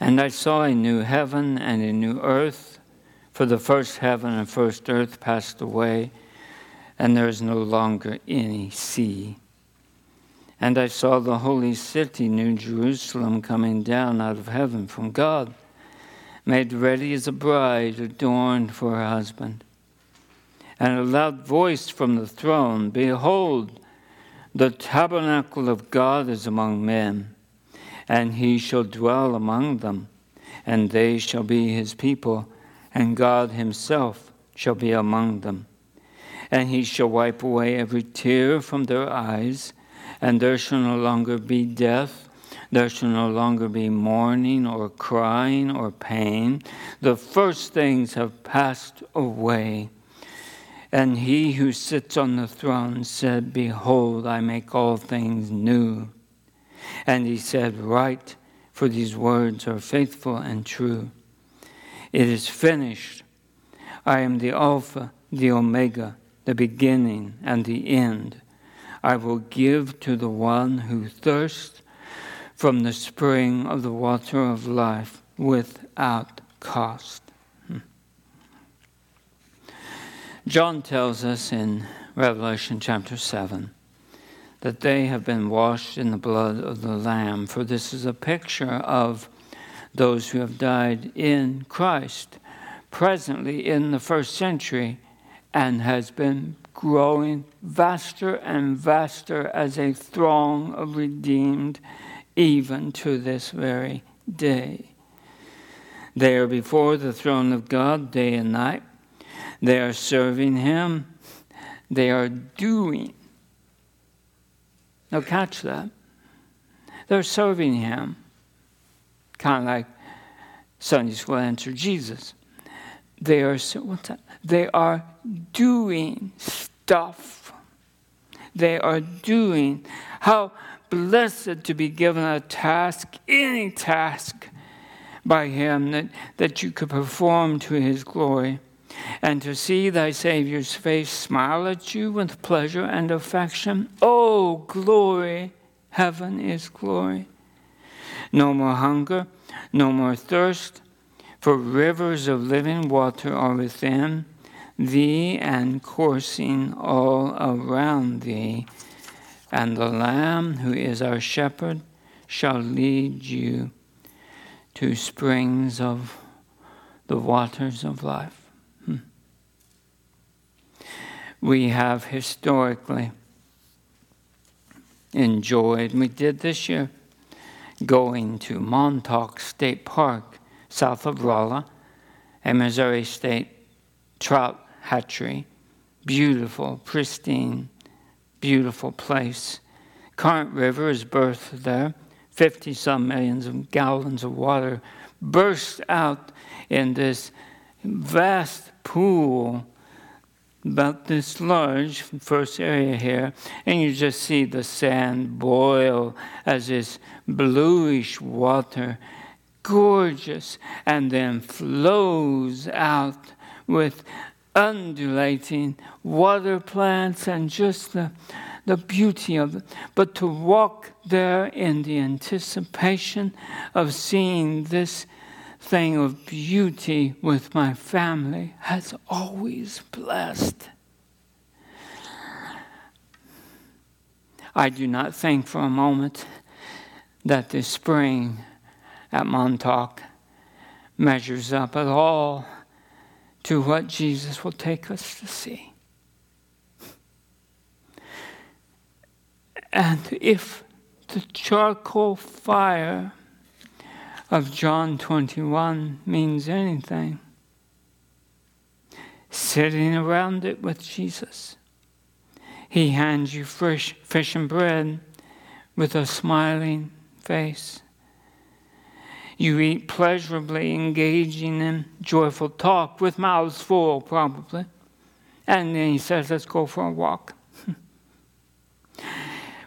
And 0.00 0.20
I 0.20 0.28
saw 0.28 0.62
a 0.62 0.74
new 0.74 1.00
heaven 1.00 1.58
and 1.58 1.82
a 1.82 1.92
new 1.92 2.20
earth 2.20 2.78
for 3.32 3.46
the 3.46 3.58
first 3.58 3.98
heaven 3.98 4.32
and 4.34 4.48
first 4.48 4.88
earth 4.90 5.20
passed 5.20 5.60
away, 5.60 6.10
and 6.98 7.16
there 7.16 7.28
is 7.28 7.40
no 7.40 7.58
longer 7.62 8.18
any 8.26 8.70
sea. 8.70 9.36
And 10.60 10.76
I 10.76 10.88
saw 10.88 11.20
the 11.20 11.38
holy 11.38 11.74
city, 11.74 12.28
New 12.28 12.54
Jerusalem, 12.56 13.42
coming 13.42 13.82
down 13.82 14.20
out 14.20 14.38
of 14.38 14.48
heaven 14.48 14.86
from 14.86 15.12
God, 15.12 15.54
made 16.44 16.72
ready 16.72 17.12
as 17.12 17.28
a 17.28 17.32
bride 17.32 18.00
adorned 18.00 18.74
for 18.74 18.96
her 18.96 19.06
husband. 19.06 19.62
And 20.80 20.98
a 20.98 21.02
loud 21.04 21.46
voice 21.46 21.88
from 21.88 22.16
the 22.16 22.26
throne 22.26 22.90
Behold, 22.90 23.80
the 24.54 24.70
tabernacle 24.70 25.68
of 25.68 25.90
God 25.90 26.28
is 26.28 26.46
among 26.46 26.84
men, 26.84 27.34
and 28.08 28.34
he 28.34 28.58
shall 28.58 28.84
dwell 28.84 29.34
among 29.34 29.78
them 29.78 30.08
and 30.68 30.90
they 30.90 31.16
shall 31.18 31.42
be 31.42 31.72
his 31.72 31.94
people, 31.94 32.46
and 32.94 33.16
God 33.16 33.52
himself 33.52 34.30
shall 34.54 34.74
be 34.74 34.92
among 34.92 35.40
them. 35.40 35.66
And 36.50 36.68
he 36.68 36.84
shall 36.84 37.08
wipe 37.08 37.42
away 37.42 37.76
every 37.76 38.02
tear 38.02 38.60
from 38.60 38.84
their 38.84 39.08
eyes, 39.08 39.72
and 40.20 40.40
there 40.40 40.58
shall 40.58 40.80
no 40.80 40.96
longer 40.96 41.38
be 41.38 41.64
death. 41.64 42.28
There 42.70 42.88
shall 42.88 43.08
no 43.08 43.28
longer 43.28 43.68
be 43.68 43.88
mourning 43.88 44.66
or 44.66 44.88
crying 44.88 45.74
or 45.74 45.90
pain. 45.90 46.62
The 47.00 47.16
first 47.16 47.72
things 47.72 48.14
have 48.14 48.42
passed 48.42 49.02
away. 49.14 49.90
And 50.90 51.18
he 51.18 51.52
who 51.52 51.72
sits 51.72 52.16
on 52.16 52.36
the 52.36 52.48
throne 52.48 53.04
said, 53.04 53.52
Behold, 53.52 54.26
I 54.26 54.40
make 54.40 54.74
all 54.74 54.96
things 54.96 55.50
new. 55.50 56.08
And 57.06 57.26
he 57.26 57.36
said, 57.36 57.78
Write, 57.78 58.36
for 58.72 58.88
these 58.88 59.16
words 59.16 59.66
are 59.66 59.80
faithful 59.80 60.36
and 60.36 60.64
true. 60.64 61.10
It 62.12 62.28
is 62.28 62.48
finished. 62.48 63.22
I 64.06 64.20
am 64.20 64.38
the 64.38 64.50
Alpha, 64.50 65.12
the 65.30 65.50
Omega, 65.50 66.16
the 66.44 66.54
beginning 66.54 67.34
and 67.44 67.64
the 67.64 67.88
end. 67.88 68.40
I 69.02 69.16
will 69.16 69.38
give 69.38 70.00
to 70.00 70.16
the 70.16 70.28
one 70.28 70.78
who 70.78 71.08
thirsts 71.08 71.82
from 72.54 72.80
the 72.80 72.92
spring 72.92 73.66
of 73.66 73.82
the 73.82 73.92
water 73.92 74.42
of 74.42 74.66
life 74.66 75.22
without 75.36 76.40
cost. 76.60 77.22
Hmm. 77.68 77.78
John 80.46 80.82
tells 80.82 81.24
us 81.24 81.52
in 81.52 81.86
Revelation 82.16 82.80
chapter 82.80 83.16
7 83.16 83.70
that 84.60 84.80
they 84.80 85.06
have 85.06 85.24
been 85.24 85.48
washed 85.48 85.96
in 85.96 86.10
the 86.10 86.16
blood 86.16 86.58
of 86.58 86.82
the 86.82 86.96
Lamb, 86.96 87.46
for 87.46 87.62
this 87.62 87.94
is 87.94 88.04
a 88.04 88.12
picture 88.12 88.66
of 88.66 89.28
those 89.94 90.30
who 90.30 90.40
have 90.40 90.58
died 90.58 91.12
in 91.14 91.64
Christ, 91.68 92.38
presently 92.90 93.66
in 93.66 93.92
the 93.92 94.00
first 94.00 94.34
century, 94.34 94.98
and 95.54 95.82
has 95.82 96.10
been 96.10 96.56
growing 96.78 97.44
vaster 97.60 98.36
and 98.36 98.76
vaster 98.76 99.48
as 99.48 99.76
a 99.76 99.92
throng 99.92 100.72
of 100.74 100.94
redeemed, 100.94 101.80
even 102.36 102.92
to 102.92 103.18
this 103.18 103.50
very 103.50 104.02
day. 104.32 104.90
They 106.14 106.36
are 106.36 106.46
before 106.46 106.96
the 106.96 107.12
throne 107.12 107.52
of 107.52 107.68
God 107.68 108.10
day 108.12 108.34
and 108.34 108.52
night. 108.52 108.82
They 109.60 109.80
are 109.80 109.92
serving 109.92 110.56
Him. 110.56 111.06
They 111.90 112.10
are 112.10 112.28
doing 112.28 113.14
now, 115.10 115.20
catch 115.20 115.62
that. 115.62 115.90
They're 117.08 117.22
serving 117.22 117.74
him, 117.74 118.16
kind 119.38 119.64
of 119.64 119.66
like 119.66 119.86
Sunday 120.78 121.14
school 121.14 121.36
answer 121.36 121.72
Jesus. 121.72 122.34
They 123.20 123.42
are 123.42 123.58
what's 123.76 124.08
that? 124.08 124.20
They 124.44 124.68
are 124.68 125.04
doing 125.52 126.32
stuff. 126.36 127.52
They 128.54 128.78
are 128.78 129.00
doing. 129.00 129.84
How 130.20 130.52
blessed 130.90 131.64
to 131.64 131.74
be 131.74 131.88
given 131.88 132.24
a 132.24 132.40
task, 132.40 133.16
any 133.28 133.70
task, 133.70 134.48
by 135.24 135.48
Him 135.48 135.90
that, 135.92 136.06
that 136.38 136.62
you 136.62 136.70
could 136.70 136.90
perform 136.90 137.58
to 137.60 137.74
His 137.74 138.04
glory 138.04 138.60
and 139.22 139.42
to 139.42 139.54
see 139.54 139.90
thy 139.90 140.10
Saviour's 140.10 140.74
face 140.74 141.10
smile 141.10 141.66
at 141.66 141.94
you 141.94 142.10
with 142.10 142.42
pleasure 142.42 142.84
and 142.84 143.10
affection. 143.10 143.88
Oh, 144.00 144.64
glory! 144.66 145.52
Heaven 145.90 146.40
is 146.40 146.68
glory. 146.68 147.26
No 148.32 148.52
more 148.54 148.74
hunger, 148.74 149.26
no 149.72 149.92
more 149.92 150.16
thirst, 150.16 150.82
for 151.40 151.56
rivers 151.56 152.28
of 152.28 152.42
living 152.42 152.88
water 152.88 153.34
are 153.34 153.54
within 153.54 154.24
thee 154.78 155.38
and 155.38 155.82
coursing 155.82 156.74
all 156.74 157.36
around 157.40 158.22
thee. 158.22 158.66
And 159.50 159.76
the 159.76 159.88
Lamb, 159.88 160.58
who 160.58 160.72
is 160.72 161.00
our 161.00 161.20
shepherd, 161.20 161.80
shall 162.26 162.58
lead 162.58 163.24
you 163.24 163.70
to 164.74 164.94
springs 164.94 165.80
of 165.80 166.18
the 167.06 167.16
waters 167.16 167.84
of 167.84 168.04
life 168.04 168.38
hmm. 168.84 168.96
we 171.40 171.70
have 171.70 172.04
historically 172.04 173.10
enjoyed. 175.12 175.92
We 175.92 176.08
did 176.08 176.40
this 176.40 176.68
year 176.68 176.90
going 177.84 178.38
to 178.40 178.60
Montauk 178.60 179.40
State 179.40 179.84
Park, 179.84 180.27
south 180.68 181.06
of 181.06 181.22
Rolla, 181.22 181.66
a 182.44 182.54
Missouri 182.54 183.04
State 183.04 183.48
trout 184.18 184.64
hatchery. 184.80 185.46
Beautiful, 186.04 186.80
pristine, 186.84 187.68
beautiful 188.40 188.92
place. 188.92 189.60
Current 190.16 190.52
River 190.52 190.88
is 190.88 191.04
birthed 191.04 191.62
there. 191.62 191.94
50 192.30 192.72
some 192.74 193.08
millions 193.08 193.46
of 193.46 193.70
gallons 193.70 194.22
of 194.22 194.36
water 194.36 194.80
burst 195.20 195.80
out 195.88 196.30
in 196.70 196.94
this 196.94 197.32
vast 197.82 198.70
pool 198.84 199.66
about 200.64 201.06
this 201.06 201.40
large 201.40 202.02
first 202.02 202.60
area 202.60 202.96
here, 202.96 203.32
and 203.64 203.80
you 203.80 203.92
just 203.92 204.22
see 204.22 204.44
the 204.44 204.62
sand 204.62 205.38
boil 205.38 206.14
as 206.44 206.68
this 206.68 206.98
bluish 207.26 208.20
water, 208.20 208.98
gorgeous, 209.68 210.58
and 210.86 211.10
then 211.10 211.40
flows 211.40 212.68
out 212.68 213.32
with 213.66 214.02
undulating 214.54 215.76
water 216.02 216.58
plants 216.58 217.28
and 217.28 217.50
just 217.50 217.92
the, 217.92 218.10
the 218.64 218.78
beauty 218.78 219.36
of 219.36 219.56
it. 219.56 219.64
But 219.94 220.14
to 220.16 220.26
walk 220.26 220.92
there 221.04 221.46
in 221.46 221.82
the 221.82 221.98
anticipation 221.98 223.34
of 223.74 223.92
seeing 223.92 224.64
this 224.64 225.06
thing 225.60 225.96
of 225.96 226.24
beauty 226.24 227.14
with 227.20 227.54
my 227.54 227.74
family 227.74 228.54
has 228.60 228.94
always 229.08 229.80
blessed. 229.92 230.70
I 234.54 234.70
do 234.70 234.86
not 234.86 235.14
think 235.14 235.46
for 235.46 235.60
a 235.60 235.68
moment 235.68 236.24
that 237.24 237.50
this 237.50 237.68
spring 237.68 238.38
at 239.12 239.26
Montauk 239.26 240.02
measures 240.96 241.52
up 241.52 241.76
at 241.76 241.86
all 241.86 242.44
to 243.44 243.62
what 243.62 243.86
Jesus 243.86 244.44
will 244.44 244.52
take 244.52 244.90
us 244.90 245.20
to 245.20 245.26
see. 245.26 245.72
And 249.72 250.18
if 250.20 250.64
the 251.08 251.20
charcoal 251.32 252.16
fire 252.16 253.12
of 254.30 254.52
John 254.52 254.98
21 254.98 256.00
means 256.04 256.48
anything. 256.48 257.18
Sitting 259.30 259.96
around 259.96 260.44
it 260.44 260.62
with 260.62 260.82
Jesus. 260.82 261.56
He 262.68 262.90
hands 262.90 263.34
you 263.34 263.44
fresh 263.44 263.94
fish 264.02 264.34
and 264.34 264.48
bread 264.48 265.00
with 265.76 265.94
a 265.94 266.04
smiling 266.04 266.90
face. 267.20 267.80
You 269.38 269.60
eat 269.60 269.86
pleasurably, 269.86 270.74
engaging 270.74 271.60
in 271.60 271.84
joyful 272.00 272.50
talk 272.50 273.00
with 273.00 273.20
mouths 273.20 273.62
full, 273.62 274.00
probably. 274.00 274.64
And 275.46 275.76
then 275.76 275.92
he 275.92 275.98
says, 275.98 276.30
Let's 276.30 276.44
go 276.44 276.66
for 276.66 276.88
a 276.88 276.90
walk. 276.90 277.34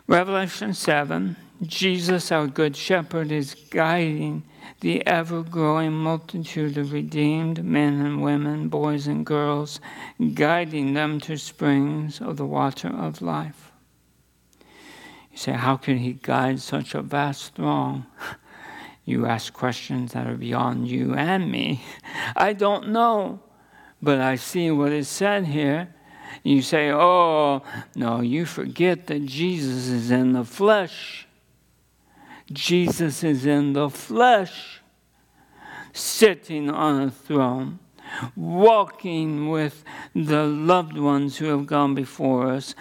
Revelation 0.07 0.73
7 0.73 1.37
Jesus, 1.63 2.31
our 2.31 2.47
Good 2.47 2.75
Shepherd, 2.75 3.31
is 3.31 3.55
guiding 3.69 4.43
the 4.81 5.05
ever 5.07 5.41
growing 5.41 5.93
multitude 5.93 6.77
of 6.77 6.91
redeemed 6.91 7.63
men 7.63 8.01
and 8.01 8.21
women, 8.21 8.67
boys 8.67 9.07
and 9.07 9.25
girls, 9.25 9.79
guiding 10.33 10.95
them 10.95 11.21
to 11.21 11.37
springs 11.37 12.19
of 12.19 12.35
the 12.35 12.45
water 12.45 12.89
of 12.89 13.21
life. 13.21 13.71
You 15.31 15.37
say, 15.37 15.53
How 15.53 15.77
can 15.77 15.99
he 15.99 16.13
guide 16.13 16.59
such 16.59 16.93
a 16.93 17.01
vast 17.01 17.55
throng? 17.55 18.05
You 19.05 19.25
ask 19.25 19.51
questions 19.51 20.13
that 20.13 20.27
are 20.27 20.35
beyond 20.35 20.87
you 20.87 21.13
and 21.15 21.51
me. 21.51 21.83
I 22.35 22.53
don't 22.53 22.89
know, 22.89 23.39
but 24.01 24.19
I 24.19 24.35
see 24.35 24.71
what 24.71 24.91
is 24.91 25.07
said 25.07 25.45
here. 25.45 25.93
You 26.43 26.61
say, 26.61 26.91
Oh, 26.91 27.63
no, 27.95 28.21
you 28.21 28.45
forget 28.45 29.07
that 29.07 29.25
Jesus 29.25 29.87
is 29.87 30.11
in 30.11 30.33
the 30.33 30.45
flesh. 30.45 31.27
Jesus 32.51 33.23
is 33.23 33.45
in 33.45 33.73
the 33.73 33.89
flesh, 33.89 34.81
sitting 35.93 36.69
on 36.69 37.01
a 37.01 37.11
throne, 37.11 37.79
walking 38.35 39.49
with 39.49 39.83
the 40.13 40.43
loved 40.43 40.97
ones 40.97 41.37
who 41.37 41.45
have 41.45 41.65
gone 41.65 41.95
before 41.95 42.47
us, 42.47 42.75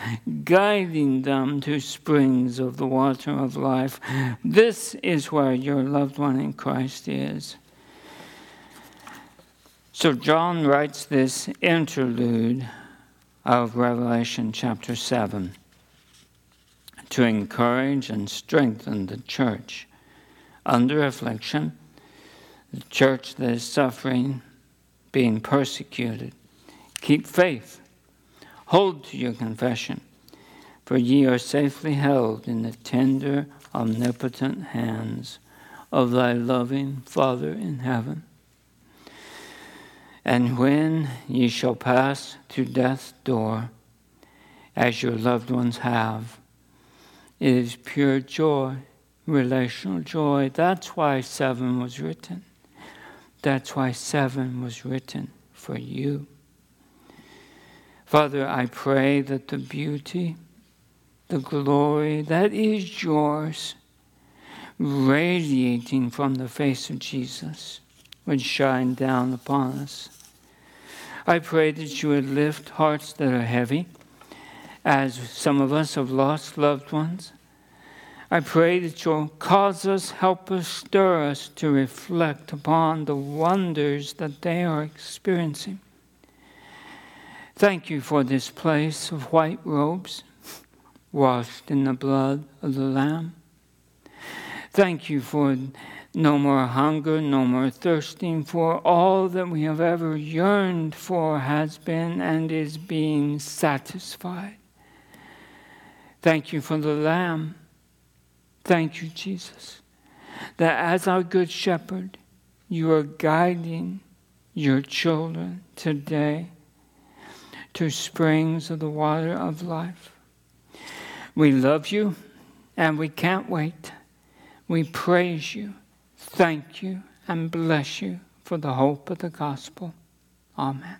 guiding 0.44 1.22
them 1.22 1.60
to 1.60 1.80
springs 1.80 2.58
of 2.58 2.76
the 2.76 2.86
water 2.86 3.30
of 3.30 3.56
life. 3.56 4.00
This 4.44 4.94
is 5.02 5.32
where 5.32 5.52
your 5.52 5.82
loved 5.82 6.18
one 6.18 6.40
in 6.40 6.52
Christ 6.52 7.08
is. 7.08 7.56
So, 9.92 10.12
John 10.14 10.66
writes 10.66 11.04
this 11.04 11.48
interlude 11.60 12.66
of 13.44 13.76
Revelation 13.76 14.52
chapter 14.52 14.96
7 14.96 15.52
to 17.10 17.22
encourage 17.24 18.08
and 18.08 18.30
strengthen 18.30 19.06
the 19.06 19.18
church 19.18 19.88
under 20.64 21.04
affliction, 21.04 21.76
the 22.72 22.82
church 22.88 23.34
that 23.34 23.50
is 23.50 23.64
suffering, 23.64 24.42
being 25.12 25.40
persecuted. 25.40 26.34
Keep 27.00 27.26
faith, 27.26 27.80
hold 28.66 29.04
to 29.04 29.16
your 29.16 29.32
confession, 29.32 30.00
for 30.84 30.96
ye 30.96 31.24
are 31.26 31.38
safely 31.38 31.94
held 31.94 32.46
in 32.46 32.62
the 32.62 32.72
tender, 32.72 33.46
omnipotent 33.74 34.64
hands 34.64 35.38
of 35.92 36.10
thy 36.10 36.32
loving 36.32 37.02
Father 37.06 37.50
in 37.50 37.80
heaven. 37.80 38.22
And 40.24 40.58
when 40.58 41.08
ye 41.28 41.48
shall 41.48 41.74
pass 41.74 42.36
through 42.48 42.66
death's 42.66 43.12
door, 43.24 43.70
as 44.76 45.02
your 45.02 45.12
loved 45.12 45.50
ones 45.50 45.78
have, 45.78 46.38
it 47.40 47.54
is 47.54 47.76
pure 47.76 48.20
joy, 48.20 48.76
relational 49.26 50.00
joy. 50.00 50.50
That's 50.52 50.94
why 50.96 51.22
seven 51.22 51.80
was 51.80 52.00
written. 52.00 52.44
That's 53.42 53.74
why 53.74 53.92
seven 53.92 54.62
was 54.62 54.84
written 54.84 55.30
for 55.52 55.78
you. 55.78 56.26
Father, 58.04 58.46
I 58.46 58.66
pray 58.66 59.20
that 59.22 59.48
the 59.48 59.58
beauty, 59.58 60.36
the 61.28 61.38
glory 61.38 62.22
that 62.22 62.52
is 62.52 63.02
yours, 63.02 63.76
radiating 64.78 66.10
from 66.10 66.34
the 66.34 66.48
face 66.48 66.90
of 66.90 66.98
Jesus, 66.98 67.80
would 68.26 68.40
shine 68.42 68.94
down 68.94 69.32
upon 69.32 69.78
us. 69.78 70.08
I 71.26 71.38
pray 71.38 71.70
that 71.70 72.02
you 72.02 72.08
would 72.10 72.28
lift 72.28 72.70
hearts 72.70 73.12
that 73.14 73.32
are 73.32 73.42
heavy, 73.42 73.86
as 74.84 75.14
some 75.30 75.60
of 75.60 75.72
us 75.72 75.94
have 75.94 76.10
lost 76.10 76.58
loved 76.58 76.92
ones. 76.92 77.32
I 78.32 78.40
pray 78.40 78.78
that 78.78 79.04
you'll 79.04 79.28
cause 79.40 79.86
us, 79.86 80.12
help 80.12 80.52
us, 80.52 80.68
stir 80.68 81.28
us 81.28 81.48
to 81.56 81.70
reflect 81.70 82.52
upon 82.52 83.04
the 83.04 83.16
wonders 83.16 84.12
that 84.14 84.42
they 84.42 84.62
are 84.62 84.84
experiencing. 84.84 85.80
Thank 87.56 87.90
you 87.90 88.00
for 88.00 88.22
this 88.22 88.48
place 88.48 89.10
of 89.10 89.32
white 89.32 89.58
robes 89.64 90.22
washed 91.12 91.70
in 91.70 91.84
the 91.84 91.92
blood 91.92 92.44
of 92.62 92.74
the 92.74 92.82
Lamb. 92.82 93.34
Thank 94.72 95.10
you 95.10 95.20
for 95.20 95.56
no 96.14 96.38
more 96.38 96.66
hunger, 96.66 97.20
no 97.20 97.44
more 97.44 97.70
thirsting, 97.70 98.44
for 98.44 98.78
all 98.78 99.28
that 99.28 99.48
we 99.48 99.62
have 99.62 99.80
ever 99.80 100.16
yearned 100.16 100.94
for 100.94 101.40
has 101.40 101.78
been 101.78 102.20
and 102.20 102.52
is 102.52 102.78
being 102.78 103.38
satisfied. 103.38 104.56
Thank 106.22 106.52
you 106.52 106.60
for 106.60 106.78
the 106.78 106.94
Lamb. 106.94 107.56
Thank 108.64 109.02
you, 109.02 109.08
Jesus, 109.08 109.80
that 110.56 110.78
as 110.78 111.06
our 111.06 111.22
Good 111.22 111.50
Shepherd, 111.50 112.18
you 112.68 112.92
are 112.92 113.02
guiding 113.02 114.00
your 114.54 114.80
children 114.80 115.62
today 115.76 116.48
to 117.74 117.90
springs 117.90 118.70
of 118.70 118.80
the 118.80 118.90
water 118.90 119.32
of 119.32 119.62
life. 119.62 120.12
We 121.34 121.52
love 121.52 121.88
you 121.88 122.16
and 122.76 122.98
we 122.98 123.08
can't 123.08 123.48
wait. 123.48 123.92
We 124.68 124.84
praise 124.84 125.54
you 125.54 125.74
thank 126.20 126.82
you 126.82 127.02
and 127.26 127.50
bless 127.50 128.02
you 128.02 128.20
for 128.44 128.58
the 128.58 128.74
hope 128.74 129.10
of 129.10 129.18
the 129.18 129.30
gospel. 129.30 129.94
Amen. 130.58 130.98